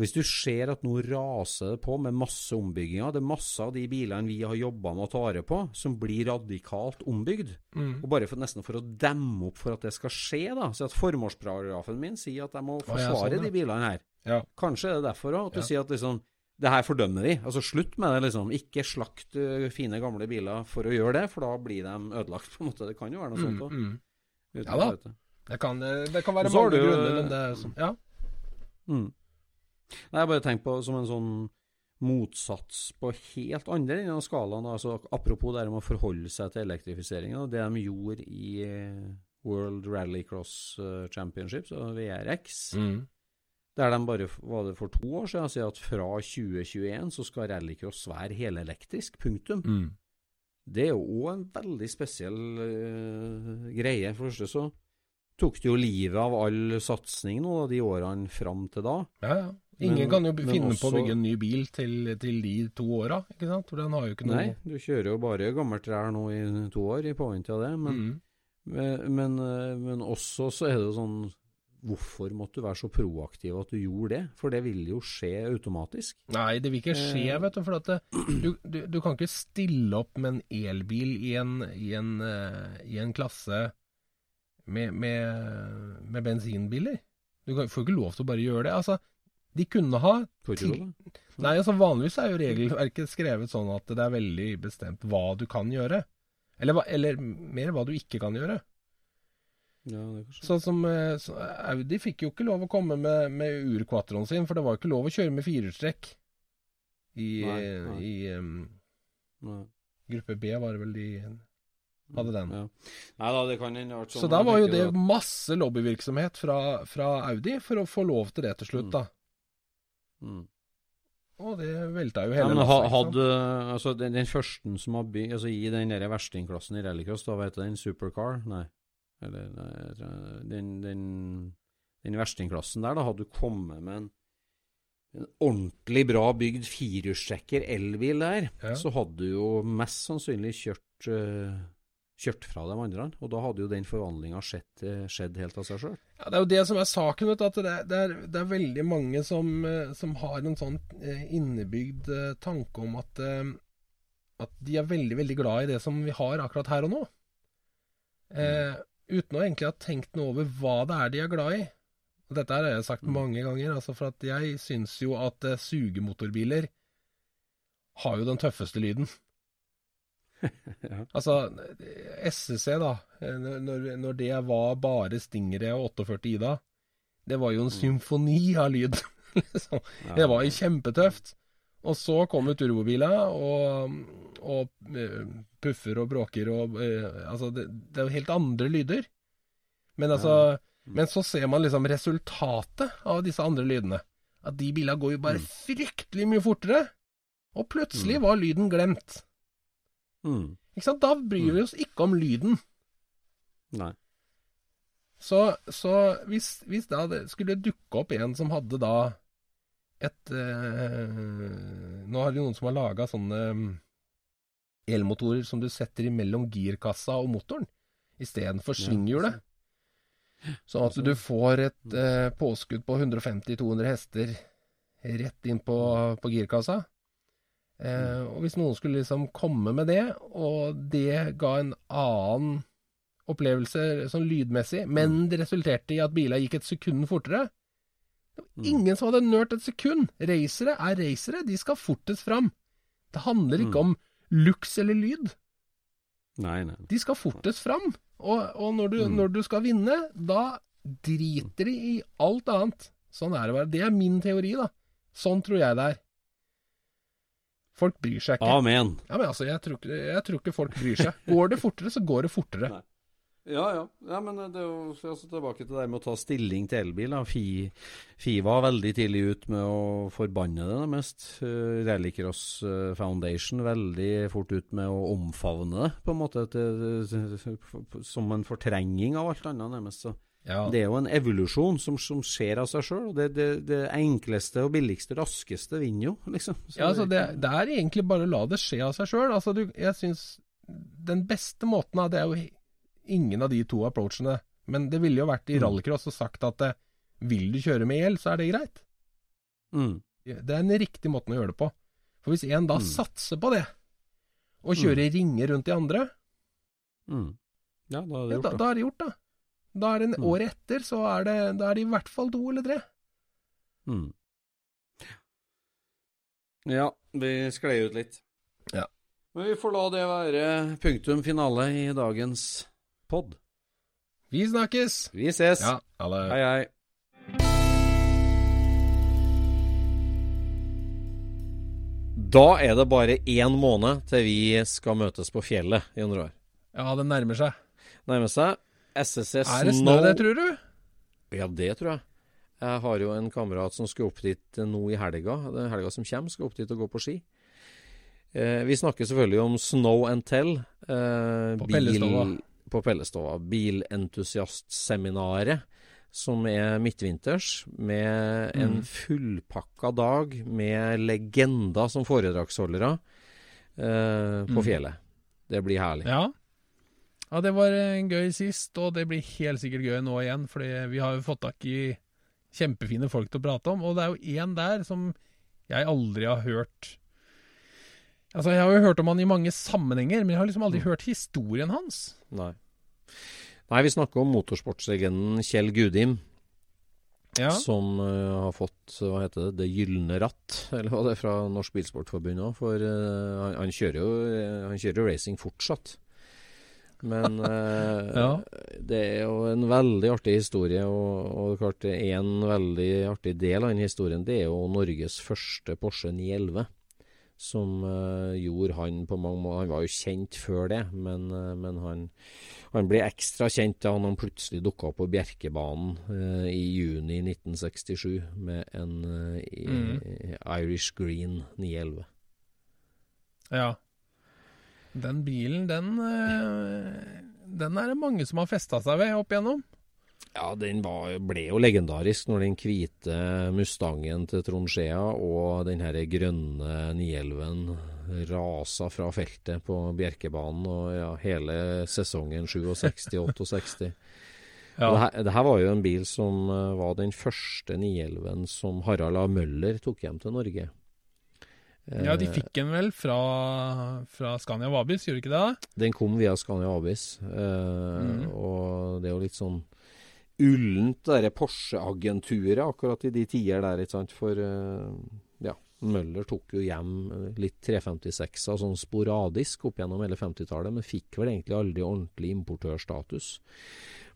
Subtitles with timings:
[0.01, 3.75] Hvis du ser at nå raser det på med masse ombygginger, det er masse av
[3.75, 7.93] de bilene vi har jobba med å ta vare på, som blir radikalt ombygd, mm.
[8.01, 10.89] og bare for, nesten for å demme opp for at det skal skje, da, så
[10.89, 13.45] at formålsparagrafen min sier at jeg må forsvare ah, ja, sånn, ja.
[13.45, 14.03] de bilene her.
[14.29, 14.43] Ja.
[14.59, 16.21] Kanskje er det derfor òg, at du sier at liksom
[16.61, 17.37] det her fordømmer vi.
[17.39, 18.51] Altså Slutt med det, liksom.
[18.53, 22.53] Ikke slakt uh, fine, gamle biler for å gjøre det, for da blir de ødelagt,
[22.53, 22.89] på en måte.
[22.91, 23.73] Det kan jo være noe sånt òg.
[23.73, 24.61] Mm, mm.
[24.61, 25.15] Ja da.
[25.51, 27.95] Det kan, det kan være mange grunner, men det er sånn Ja.
[28.91, 29.09] Mm.
[30.11, 31.33] Nei, jeg bare tenker på som en sånn
[32.01, 34.69] motsats på helt andre enden av skalaen.
[34.71, 37.45] Altså, apropos det med å forholde seg til elektrifiseringa.
[37.53, 39.09] Det de gjorde i eh,
[39.45, 40.53] World Rallycross
[41.15, 42.61] Championships, VRX.
[42.81, 43.01] Mm
[43.79, 47.47] Der de bare var det for to år siden sier at fra 2021 så skal
[47.49, 49.17] rallycross være helelektrisk.
[49.23, 49.63] Punktum.
[49.65, 49.87] Mm.
[50.67, 54.13] Det er jo òg en veldig spesiell uh, greie.
[54.19, 54.67] For det første så
[55.41, 58.97] tok det jo livet av all satsing nå de årene fram til da.
[59.25, 59.51] Ja, ja.
[59.81, 62.55] Ingen men, kan jo finne også, på å bygge en ny bil til, til de
[62.77, 63.71] to åra, ikke sant?
[63.71, 66.41] For den har jo ikke noe Nei, du kjører jo bare gammelt trær nå i
[66.75, 67.71] to år i påvente av det.
[67.81, 68.11] Men, mm.
[68.75, 71.21] men, men, eh, men, også så er det jo sånn
[71.81, 74.25] Hvorfor måtte du være så proaktiv at du gjorde det?
[74.37, 76.19] For det ville jo skje automatisk.
[76.37, 77.39] Nei, det vil ikke skje, eh.
[77.41, 77.63] vet du.
[77.65, 77.97] For det,
[78.29, 80.43] du, du, du, kan ikke stille opp med en
[80.75, 82.19] elbil i en, i en,
[82.85, 83.63] i en klasse
[84.69, 87.01] med, med, med bensinbiler.
[87.49, 88.77] Du får ikke lov til å bare gjøre det.
[88.77, 88.99] Altså,
[89.61, 90.15] de kunne ha
[90.49, 90.73] til...
[91.41, 95.47] Nei, altså Vanligvis er jo regelverket skrevet sånn at det er veldig bestemt hva du
[95.49, 96.03] kan gjøre.
[96.61, 98.59] Eller, eller mer hva du ikke kan gjøre.
[99.89, 100.03] Ja,
[100.45, 101.39] sånn som eh, så
[101.73, 104.83] Audi fikk jo ikke lov å komme med, med urquattroen sin, for det var jo
[104.83, 106.11] ikke lov å kjøre med firehjulstrekk.
[107.21, 107.95] I, nei, nei.
[108.05, 109.63] i um,
[110.13, 111.07] gruppe B var det vel de
[112.17, 112.53] hadde den.
[112.55, 112.67] Ja.
[113.23, 114.25] Nei da, det kan hende sånn.
[114.27, 116.59] Så da var jo det masse lobbyvirksomhet fra,
[116.91, 118.95] fra, Audi for å få lov til det til slutt, mm.
[118.99, 119.05] da.
[120.21, 120.43] Mm.
[121.41, 123.27] Og det velta jo hele ja, men hadde,
[123.73, 127.57] altså, den, den, første som har bygd altså, I den der verstingklassen i rallycross, vet
[127.57, 128.43] du den Supercar?
[128.51, 128.67] Nei.
[129.25, 129.71] Eller nei,
[130.49, 131.03] den, den,
[132.05, 134.07] den verstingklassen der, da hadde du kommet med en,
[135.17, 138.77] en ordentlig bra bygd firehjulstrekker elbil der, ja.
[138.81, 141.57] så hadde du jo mest sannsynlig kjørt uh,
[142.21, 143.09] kjørt fra de andre.
[143.21, 145.99] Og da hadde jo den forvandlinga skjedd, eh, skjedd, helt av seg sjøl.
[146.21, 147.31] Ja, det er jo det som er saken.
[147.31, 150.45] vet du, at det er, det er, det er veldig mange som, eh, som, har
[150.45, 152.11] en sånn eh, innebygd
[152.45, 153.23] tanke om at,
[154.45, 157.03] at de er veldig, veldig glad i det som vi har akkurat her og nå.
[158.31, 158.77] Eh,
[159.11, 161.63] uten å egentlig ha tenkt noe over hva det er de er glad i.
[162.31, 163.15] Og dette har jeg sagt mm.
[163.17, 166.69] mange ganger, altså for at jeg syns jo at sugemotorbiler
[168.05, 169.09] har jo den tøffeste lyden.
[170.41, 171.05] Ja.
[171.17, 171.37] Altså,
[172.31, 176.55] SSC, da, når, når, det var bare Stingere og 48 Ida,
[177.29, 177.77] det var jo en mm.
[177.77, 178.97] symfoni av lyd.
[179.39, 179.83] liksom.
[180.09, 180.17] ja.
[180.17, 181.35] Det var jo kjempetøft.
[181.89, 183.95] Og så kom turbobiler og,
[184.45, 185.23] og uh,
[185.65, 189.09] puffer og bråker og uh, Altså, det, det, er jo helt andre lyder.
[190.01, 190.59] Men altså ja.
[190.59, 190.67] mm.
[190.97, 194.01] Men så ser man liksom resultatet av disse andre lydene.
[194.45, 195.49] At de bilene går jo bare mm.
[195.67, 196.85] fryktelig mye fortere.
[197.59, 198.25] Og plutselig mm.
[198.25, 199.21] var lyden glemt.
[200.27, 200.57] Mm.
[200.77, 201.03] Ikke sant?
[201.03, 202.59] Da bryr vi oss ikke om lyden.
[203.81, 203.93] Nei.
[205.21, 205.95] Så, så
[206.31, 208.95] hvis, hvis, da det skulle dukke opp en som hadde da
[210.01, 211.19] et eh,
[212.09, 213.67] Nå har det noen som har laga sånne mm,
[214.97, 217.69] elmotorer som du setter imellom girkassa og motoren
[218.21, 219.37] istedenfor svinghjulet.
[220.69, 224.33] Sånn at du får et eh, påskudd på 150-200 hester
[225.21, 225.77] rett inn på,
[226.21, 226.81] på girkassa.
[227.81, 230.03] Eh, og hvis noen skulle liksom komme med det,
[230.37, 232.59] og det ga en annen
[233.31, 235.27] opplevelse sånn lydmessig, men mm.
[235.31, 237.45] det resulterte i at bilene gikk et sekund fortere
[238.35, 238.69] Det var mm.
[238.73, 240.11] ingen som hadde nørt et sekund.
[240.19, 242.51] Racere er racere, de skal fortest fram.
[243.15, 243.93] Det handler ikke mm.
[243.93, 245.33] om looks eller lyd.
[246.41, 246.77] Nei, nei.
[246.91, 247.91] De skal fortest fram.
[248.21, 249.17] Og, og når, du, mm.
[249.17, 250.45] når, du, skal vinne, da
[251.05, 252.91] driter de i alt annet.
[253.13, 253.73] Sånn er det bare.
[253.73, 254.69] Det er min teori, da.
[255.17, 256.01] Sånn tror jeg det er.
[257.79, 258.55] Folk bryr seg ikke.
[258.61, 258.97] Amen.
[259.09, 261.21] Ja, men altså, jeg tror, ikke, jeg tror ikke folk bryr seg.
[261.31, 262.73] Går det fortere, så går det fortere.
[262.75, 262.83] Nei.
[263.49, 263.85] Ja, ja.
[264.11, 267.17] ja men det er jo altså, tilbake til det med å ta stilling til elbil.
[267.29, 267.45] Fi,
[268.21, 271.27] Fi var veldig tidlig ut med å forbanne det mest.
[271.41, 276.45] Uh, Rallycross uh, Foundation veldig fort ut med å omfavne det, på en måte.
[276.53, 277.07] Til,
[278.07, 280.07] som en fortrenging av alt annet, nærmest.
[280.07, 280.15] så
[280.49, 280.61] ja.
[280.73, 283.09] Det er jo en evolusjon som, som skjer av seg sjøl.
[283.17, 286.57] Det, det, det, enkleste og billigste, raskeste vinner jo, liksom.
[286.65, 289.35] Så ja, altså det, det, er egentlig bare å la det skje av seg sjøl.
[289.37, 290.25] Altså, jeg syns
[291.11, 292.47] den beste måten av Det er jo
[293.11, 294.39] ingen av de to approachene.
[294.71, 295.65] Men det ville jo vært i mm.
[295.65, 296.79] rallycross og sagt at eh,
[297.31, 298.83] vil du kjøre med el, så er det greit.
[299.77, 299.99] Mm.
[300.25, 301.69] Det er en riktig måte å gjøre det på.
[302.25, 302.87] For hvis en da mm.
[302.87, 303.65] satser på det,
[304.61, 305.15] og kjører mm.
[305.15, 306.01] ringer rundt de andre
[307.09, 307.29] mm.
[307.91, 308.51] Ja, da er det gjort, da.
[308.51, 309.09] Da, da er det gjort, da.
[309.73, 310.25] Da er det mm.
[310.27, 312.81] året etter, så er det, da er det i hvert fall to eller tre.
[313.91, 314.09] Mm.
[316.71, 318.19] Ja, vi sklei ut litt.
[318.75, 318.89] Ja.
[319.35, 320.43] Men vi får la det være
[320.83, 322.67] punktum finale i dagens
[323.11, 323.39] pod.
[324.31, 325.09] Vi snakkes!
[325.15, 325.63] Vi ses.
[325.63, 326.27] Ja, alle.
[326.31, 326.67] Hei, hei.
[332.31, 336.31] Da er det bare én måned til vi skal møtes på fjellet, Jon Roar.
[336.77, 337.57] Ja, det nærmer seg.
[338.07, 338.61] Nærmer seg.
[338.95, 340.47] Snow Er det snø det, tror du?
[341.37, 342.01] Ja, det tror jeg.
[342.61, 345.35] Jeg har jo en kamerat som skal opp dit nå i helga.
[345.49, 347.15] Er helga som kommer, skal opp dit og gå på ski.
[348.33, 350.51] Eh, vi snakker selvfølgelig om Snow and Tell.
[350.87, 352.37] Eh, på Pellestova.
[352.71, 353.39] På Pellestova.
[353.39, 355.61] Bilentusiastseminaret
[356.11, 358.63] som er midtvinters, med mm.
[358.65, 362.99] en fullpakka dag med legender som foredragsholdere
[363.79, 364.65] eh, på mm.
[364.67, 364.95] fjellet.
[365.51, 366.07] Det blir herlig.
[366.11, 366.33] Ja.
[367.31, 367.75] Ja, det var
[368.11, 370.47] gøy sist, og det blir helt sikkert gøy nå igjen.
[370.51, 371.93] For vi har jo fått tak i
[372.57, 373.85] kjempefine folk til å prate om.
[373.87, 375.13] Og det er jo én der som
[375.71, 376.97] jeg aldri har hørt
[378.31, 380.79] Altså, Jeg har jo hørt om han i mange sammenhenger, men jeg har liksom aldri
[380.79, 380.85] mm.
[380.87, 381.97] hørt historien hans.
[382.31, 382.53] Nei.
[383.71, 386.13] Nei, vi snakker om motorsportslegenden Kjell Gudim.
[387.39, 387.51] Ja.
[387.55, 391.35] Som uh, har fått hva heter det, Det gylne ratt, eller hva det er fra
[391.51, 392.55] Norsk Bilsportforbund òg.
[392.59, 394.09] For uh, han, han, kjører jo,
[394.71, 395.97] han kjører racing fortsatt.
[397.03, 397.39] Men
[398.23, 398.33] ja.
[398.77, 403.73] det er jo en veldig artig historie, og, og klart en veldig artig del av
[403.73, 406.69] den historien det er jo Norges første Porsche 911
[407.41, 411.55] som uh, gjorde han på mange måter Han var jo kjent før det, men, uh,
[411.57, 412.03] men han,
[412.75, 418.21] han, ble ekstra kjent da han plutselig dukka opp på Bjerkebanen uh, i juni 1967
[418.37, 418.93] med en
[419.41, 419.95] mm.
[420.59, 422.05] Irish Green 911.
[423.51, 423.73] Ja.
[424.93, 425.93] Den bilen, den
[427.61, 429.63] Den er det mange som har festa seg ved opp igjennom.
[430.35, 433.17] Ja, den var, ble jo legendarisk når den hvite
[433.55, 437.79] Mustangen til Trond Skjea og den her grønne 911
[438.31, 441.57] rasa fra feltet på Bjerkebanen og ja, hele
[441.91, 443.91] sesongen 67-68.
[443.91, 443.91] ja.
[444.87, 448.83] det, her, det, her, var jo en bil som uh, var den første 911 som
[448.87, 449.27] Harald A.
[449.31, 450.69] Møller tok hjem til Norge.
[451.91, 453.17] Ja, de fikk den vel fra,
[454.15, 455.71] fra Scania Vabis, gjorde de ikke det?
[455.83, 458.29] Den kom via Scania Vabis, mm.
[458.31, 459.59] og det er jo litt sånn
[460.41, 464.15] ullent, det Porsche-agenturet akkurat i de tider der, ikke sant.
[464.17, 464.87] For uh,
[465.45, 466.95] ja, Møller tok jo hjem
[467.41, 473.35] litt 356-er sånn sporadisk opp gjennom hele 50-tallet, men fikk vel egentlig aldri ordentlig importørstatus.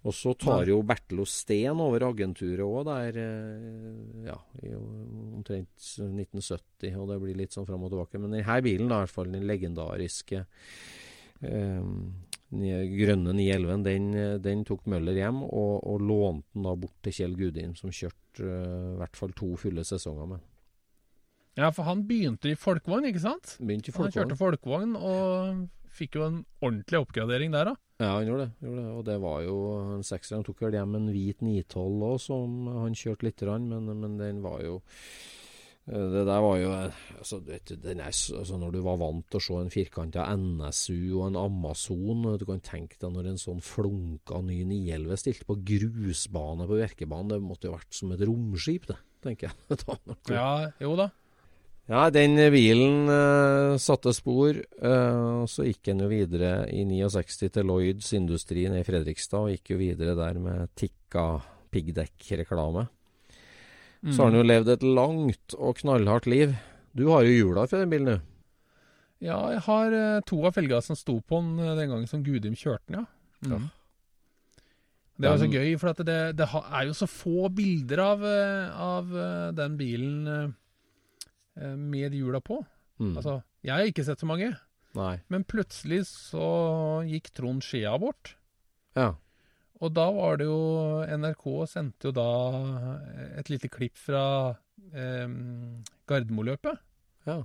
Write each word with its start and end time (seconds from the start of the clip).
Og 0.05 0.13
så 0.13 0.35
tar 0.37 0.69
jo 0.69 0.83
Bertel 0.85 1.23
og 1.23 1.29
Steen 1.31 1.81
over 1.81 2.05
agenturet 2.11 2.61
òg 2.65 2.85
der, 2.91 3.17
uh, 3.17 4.27
ja, 4.27 4.37
i 4.61 4.75
omtrent 4.77 5.73
1970, 5.81 6.93
og 7.01 7.09
det 7.09 7.19
blir 7.23 7.39
litt 7.39 7.57
sånn 7.57 7.67
fram 7.69 7.87
og 7.87 7.95
tilbake. 7.95 8.21
Men 8.21 8.37
denne 8.37 8.59
bilen, 8.65 8.91
da, 8.91 9.01
i 9.01 9.07
hvert 9.07 9.15
fall 9.15 9.33
den 9.33 9.47
legendariske 9.49 10.43
eh, 11.41 11.87
grønne 12.53 13.33
911, 13.33 13.85
den, 13.87 14.11
den, 14.45 14.65
tok 14.69 14.85
Møller 14.93 15.17
hjem 15.17 15.41
og, 15.47 15.79
og 15.89 16.05
lånte 16.05 16.53
den 16.53 16.69
da 16.69 16.75
bort 16.85 16.99
til 17.05 17.17
Kjell 17.17 17.39
Gudin, 17.41 17.73
som 17.79 17.93
kjørte 17.93 18.45
uh, 18.45 18.91
i 18.93 18.99
hvert 19.01 19.17
fall 19.17 19.33
to 19.39 19.55
fulle 19.61 19.87
sesonger 19.89 20.35
med. 20.35 20.45
Ja, 21.55 21.71
for 21.71 21.87
han 21.87 22.03
begynte 22.05 22.51
i 22.51 22.59
folkevogn, 22.59 23.07
ikke 23.09 23.23
sant? 23.23 23.57
Begynte 23.63 23.89
i 23.89 23.95
folkevogn. 23.95 24.13
Han 24.13 24.19
kjørte 24.21 24.39
folkevogn 24.41 24.97
og 24.99 25.65
fikk 25.95 26.19
jo 26.19 26.27
en 26.27 26.43
ordentlig 26.61 27.01
oppgradering 27.05 27.55
der, 27.55 27.73
da. 27.73 27.77
Ja, 28.03 28.17
han 28.17 28.27
gjorde 28.27 28.49
det. 28.49 28.67
Gjorde 28.67 28.83
det. 28.83 28.91
Og 28.99 29.05
det 29.07 29.17
var 29.23 29.39
jo 29.47 29.57
en 29.95 30.05
sekser. 30.07 30.37
Han 30.39 30.47
tok 30.47 30.65
vel 30.65 30.75
hjem 30.75 30.99
en 30.99 31.13
hvit 31.15 31.45
912 31.45 32.05
òg, 32.11 32.19
som 32.23 32.69
han 32.83 32.99
kjørte 32.99 33.29
lite 33.29 33.47
grann, 33.47 33.71
men, 33.71 33.95
men 34.03 34.19
den 34.19 34.43
var 34.45 34.61
jo 34.67 34.81
Eh, 35.85 36.07
det 36.15 36.23
der 36.25 36.41
var 36.41 36.57
jo 36.57 36.71
eh, 36.73 37.01
altså, 37.19 37.39
vet, 37.45 37.73
er, 37.77 37.99
altså, 38.01 38.57
Når 38.57 38.71
du 38.73 38.79
var 38.87 39.01
vant 39.03 39.27
til 39.29 39.41
å 39.41 39.45
se 39.45 39.59
en 39.61 39.73
firkanta 39.73 40.25
NSU 40.33 41.19
og 41.19 41.27
en 41.27 41.41
Amazon 41.43 42.25
Du 42.41 42.47
kan 42.49 42.63
tenke 42.65 42.97
deg 43.01 43.13
når 43.13 43.29
en 43.35 43.41
sånn 43.41 43.61
flunka 43.65 44.41
ny 44.41 44.63
911 44.65 45.21
stilte 45.21 45.49
på 45.49 45.59
grusbane 45.73 46.69
på 46.69 46.79
Bjerkebanen. 46.81 47.35
Det 47.35 47.43
måtte 47.45 47.69
jo 47.69 47.77
vært 47.77 47.93
som 47.93 48.15
et 48.15 48.25
romskip, 48.25 48.89
det, 48.89 48.97
tenker 49.25 49.51
jeg. 49.51 49.85
ja, 50.39 50.71
jo 50.81 50.97
da. 50.99 51.11
Ja, 51.85 52.07
den 52.09 52.39
bilen 52.49 53.11
uh, 53.13 53.77
satte 53.81 54.15
spor. 54.17 54.57
Uh, 54.81 55.45
så 55.51 55.67
gikk 55.67 55.83
den 55.91 56.01
jo 56.01 56.09
videre 56.09 56.65
i 56.73 56.81
69 56.89 57.51
til 57.53 57.69
Lloyds 57.69 58.09
Industri 58.17 58.65
nede 58.71 58.81
i 58.81 58.87
Fredrikstad, 58.89 59.45
og 59.45 59.53
gikk 59.53 59.75
jo 59.75 59.81
videre 59.83 60.17
der 60.17 60.41
med 60.41 60.73
tikka 60.81 61.43
piggdekkreklame. 61.75 62.87
Så 64.05 64.21
har 64.21 64.31
han 64.31 64.37
jo 64.37 64.45
levd 64.45 64.69
et 64.73 64.83
langt 64.85 65.57
og 65.57 65.79
knallhardt 65.81 66.29
liv. 66.29 66.57
Du 66.97 67.07
har 67.11 67.25
jo 67.25 67.37
hjula 67.37 67.65
for 67.69 67.81
den 67.81 67.93
bilen, 67.93 68.11
du. 68.15 68.33
Ja, 69.25 69.39
jeg 69.53 69.63
har 69.69 69.93
uh, 69.93 70.25
to 70.29 70.41
av 70.45 70.57
felga 70.57 70.81
som 70.85 70.97
sto 70.97 71.19
på 71.21 71.41
den 71.41 71.77
den 71.81 71.93
gangen 71.93 72.09
som 72.09 72.25
Gudim 72.25 72.57
kjørte 72.57 72.89
den, 72.89 73.01
ja. 73.01 73.07
Mm. 73.45 73.53
ja. 73.53 73.63
Det 75.15 75.31
var 75.31 75.39
så 75.39 75.47
gøy, 75.47 75.77
for 75.79 76.01
det, 76.01 76.21
det, 76.41 76.47
er 76.49 76.89
jo 76.89 76.95
så 76.97 77.07
få 77.07 77.49
bilder 77.55 78.01
av, 78.03 78.25
av 78.83 79.13
den 79.55 79.77
bilen 79.79 80.55
med 81.55 82.15
hjula 82.17 82.41
på. 82.43 82.61
Mm. 83.03 83.17
Altså, 83.19 83.41
jeg 83.65 83.75
har 83.75 83.91
ikke 83.91 84.05
sett 84.07 84.23
så 84.23 84.29
mange. 84.29 84.53
Nei. 84.95 85.19
Men 85.33 85.47
plutselig 85.49 86.05
så 86.11 86.49
gikk 87.09 87.33
Trond 87.35 87.65
Skjea 87.67 87.95
bort. 87.99 88.37
Ja. 88.95 89.15
Og 89.83 89.91
da 89.97 90.07
var 90.15 90.39
det 90.39 90.47
jo 90.47 91.03
NRK 91.19 91.49
sendte 91.69 92.09
jo 92.09 92.15
da 92.15 92.29
et 93.41 93.51
lite 93.51 93.69
klipp 93.73 93.99
fra 93.99 94.23
eh, 94.95 95.27
Gardermoløpet. 96.09 96.79
Ja. 97.27 97.41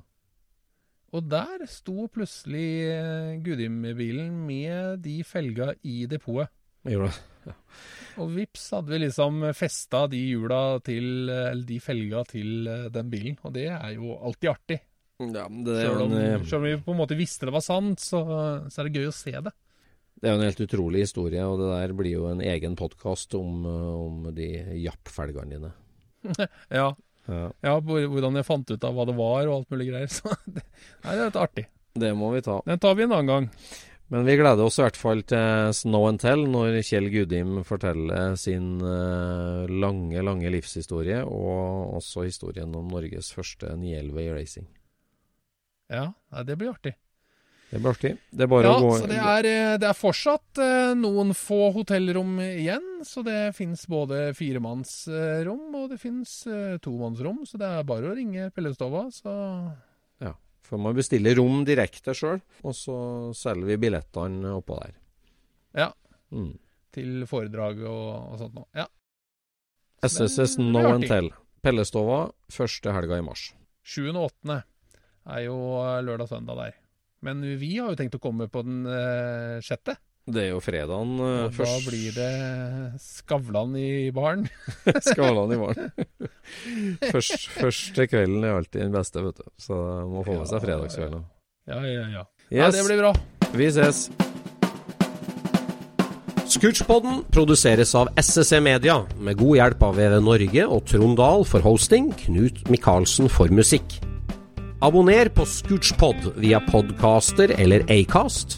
Og 1.09 1.25
der 1.25 1.65
sto 1.69 2.05
plutselig 2.13 2.67
eh, 2.85 3.33
Gudim-bilen 3.41 4.29
med 4.45 5.01
de 5.05 5.19
felga 5.25 5.73
i 5.81 6.03
depotet. 6.09 6.53
Gjorde 6.85 7.09
det. 7.09 7.25
Og 8.19 8.33
vips 8.35 8.65
hadde 8.75 8.91
vi 8.91 9.01
liksom 9.05 9.43
festa 9.55 10.03
de 10.11 10.19
hjula 10.19 10.79
til 10.83 11.29
Eller 11.29 11.63
de 11.67 11.79
felga 11.83 12.23
til 12.27 12.67
eh, 12.67 12.85
den 12.93 13.11
bilen. 13.11 13.37
Og 13.47 13.55
det 13.55 13.69
er 13.71 13.95
jo 13.95 14.17
alltid 14.17 14.51
artig. 14.51 14.79
Ja, 15.19 15.47
selv, 15.47 16.05
om, 16.05 16.13
en, 16.15 16.45
selv, 16.47 16.61
om, 16.61 16.67
vi 16.67 16.77
på 16.79 16.93
en 16.93 16.99
måte 17.01 17.17
visste 17.19 17.49
det 17.49 17.51
var 17.51 17.63
sant, 17.63 17.99
så, 17.99 18.21
så 18.71 18.79
er 18.79 18.87
det 18.87 19.01
gøy 19.01 19.09
å 19.09 19.15
se 19.15 19.33
det. 19.35 19.51
Det 20.19 20.27
er 20.27 20.31
jo 20.31 20.39
en 20.39 20.45
helt 20.47 20.61
utrolig 20.63 21.01
historie, 21.03 21.43
og 21.43 21.59
det 21.59 21.67
der 21.73 21.93
blir 21.95 22.13
jo 22.13 22.29
en 22.29 22.39
egen 22.43 22.77
podkast 22.79 23.35
om, 23.39 23.65
om, 23.67 24.29
de 24.35 24.47
Japp-felgene 24.79 25.57
dine. 25.57 25.73
ja. 26.79 26.87
ja. 27.27 27.43
ja. 27.51 27.75
Hvordan 27.83 28.39
jeg 28.39 28.47
fant 28.47 28.71
ut 28.71 28.87
av 28.87 28.95
hva 28.95 29.05
det 29.07 29.15
var 29.19 29.43
og 29.47 29.57
alt 29.57 29.75
mulig 29.75 29.89
greier. 29.91 30.11
Så 30.17 30.31
det, 30.47 30.63
nei, 31.03 31.13
det 31.13 31.19
er 31.19 31.25
litt 31.25 31.43
artig. 31.43 31.67
Det 31.99 32.11
må 32.15 32.31
vi 32.31 32.43
ta. 32.45 32.59
Den 32.67 32.79
tar 32.79 32.95
vi 32.95 33.07
en 33.07 33.15
annen 33.15 33.31
gang. 33.31 33.51
Men 34.09 34.25
vi 34.25 34.37
gleder 34.39 34.65
oss 34.65 34.79
i 34.79 34.83
hvert 34.83 34.97
fall 34.97 35.19
til 35.29 35.73
Snow 35.77 36.07
and 36.09 36.21
Tell 36.21 36.47
når 36.49 36.79
Kjell 36.87 37.11
Gudim 37.13 37.59
forteller 37.67 38.33
sin 38.41 38.79
uh, 38.81 39.69
lange, 39.69 40.23
lange 40.25 40.49
livshistorie, 40.49 41.21
og 41.25 41.99
også 41.99 42.25
historien 42.25 42.73
om 42.73 42.89
Norges 42.89 43.29
første 43.35 43.69
911 43.77 44.23
i 44.23 44.31
racing. 44.33 44.71
Ja, 45.93 46.09
det 46.45 46.57
blir 46.57 46.73
artig. 46.73 46.95
Det 47.69 47.77
blir 47.77 47.91
artig. 47.93 48.15
Det 48.33 48.45
er 48.45 48.49
bare 48.49 48.65
ja, 48.65 48.71
å 48.73 48.81
gå 48.81 48.93
så 48.97 49.07
det 49.09 49.17
er, 49.21 49.45
eh, 49.45 49.75
det 49.81 49.85
er 49.91 49.97
fortsatt 49.97 50.61
eh, 50.63 50.93
noen 50.97 51.35
få 51.37 51.69
hotellrom 51.75 52.39
igjen. 52.41 52.87
Så 53.05 53.21
det 53.25 53.51
fins 53.57 53.85
både 53.89 54.31
firemannsrom 54.37 55.77
og 55.77 55.91
det 55.93 55.99
fins 56.01 56.33
eh, 56.49 56.79
tomannsrom. 56.81 57.43
Så 57.45 57.61
det 57.61 57.69
er 57.69 57.85
bare 57.85 58.09
å 58.09 58.15
ringe 58.17 58.49
Pellestova, 58.55 59.05
så. 59.13 59.35
For 60.69 60.81
man 60.81 60.97
bestiller 60.97 61.39
rom 61.39 61.63
direkte 61.65 62.13
sjøl, 62.13 62.41
og 62.61 62.75
så 62.77 62.95
selger 63.37 63.71
vi 63.71 63.79
billettene 63.87 64.53
oppå 64.53 64.77
der. 64.83 64.97
Ja. 65.81 65.89
Mm. 66.29 66.53
Til 66.93 67.25
foredrag 67.29 67.81
og, 67.89 68.33
og 68.33 68.41
sånt 68.41 68.57
noe. 68.57 68.69
Ja. 68.77 68.85
SSS 70.05 70.59
No 70.61 70.85
and 70.93 71.07
Tell. 71.09 71.31
Pellestova 71.59 72.29
første 72.53 72.93
helga 72.95 73.17
i 73.19 73.25
mars. 73.25 73.49
7. 73.83 74.11
og 74.13 74.29
8. 74.29 74.59
er 75.33 75.41
jo 75.43 75.57
eh, 75.81 75.97
lørdag-søndag 76.05 76.61
der. 76.61 76.77
Men 77.25 77.41
vi 77.59 77.73
har 77.75 77.91
jo 77.91 77.99
tenkt 77.99 78.15
å 78.15 78.21
komme 78.23 78.47
på 78.51 78.63
den 78.63 78.85
eh, 78.87 79.57
sjette. 79.65 79.97
Det 80.29 80.43
er 80.43 80.51
jo 80.51 80.61
fredagen 80.61 81.15
uh, 81.17 81.49
først. 81.53 81.73
Da 81.73 81.89
blir 81.89 82.13
det 82.13 83.01
Skavlan 83.01 83.75
i 83.79 83.89
baren. 84.13 84.45
Skavlan 85.09 85.55
i 85.55 85.59
baren. 85.59 85.91
først, 87.13 87.49
første 87.55 88.07
kvelden 88.11 88.45
er 88.45 88.59
alltid 88.59 88.85
den 88.85 88.95
beste, 88.95 89.23
vet 89.25 89.41
du. 89.41 89.49
Så 89.61 89.77
må 90.09 90.23
få 90.27 90.37
med 90.37 90.49
seg 90.51 90.65
fredagskvelden. 90.65 91.27
Ja, 91.69 91.83
ja, 91.85 92.07
ja. 92.13 92.25
Yes. 92.49 92.59
ja 92.61 92.73
det 92.73 92.85
blir 92.87 93.01
bra. 93.03 93.13
Vi 93.57 93.69
ses. 93.73 94.07
Scootchpoden 96.49 97.23
produseres 97.29 97.91
av 97.93 98.09
SSC 98.17 98.55
e 98.57 98.59
Media, 98.65 98.95
med 99.21 99.37
god 99.37 99.59
hjelp 99.59 99.83
av 99.85 99.99
VV 99.99 100.15
Norge 100.25 100.63
og 100.65 100.81
Trond 100.89 101.17
Dahl 101.19 101.45
for 101.45 101.61
hosting, 101.61 102.09
Knut 102.23 102.63
Micaelsen 102.73 103.29
for 103.29 103.53
musikk. 103.53 103.99
Abonner 104.81 105.29
på 105.29 105.45
Scootchpod 105.45 106.31
via 106.41 106.61
podcaster 106.65 107.53
eller 107.53 107.85
Acast, 107.93 108.57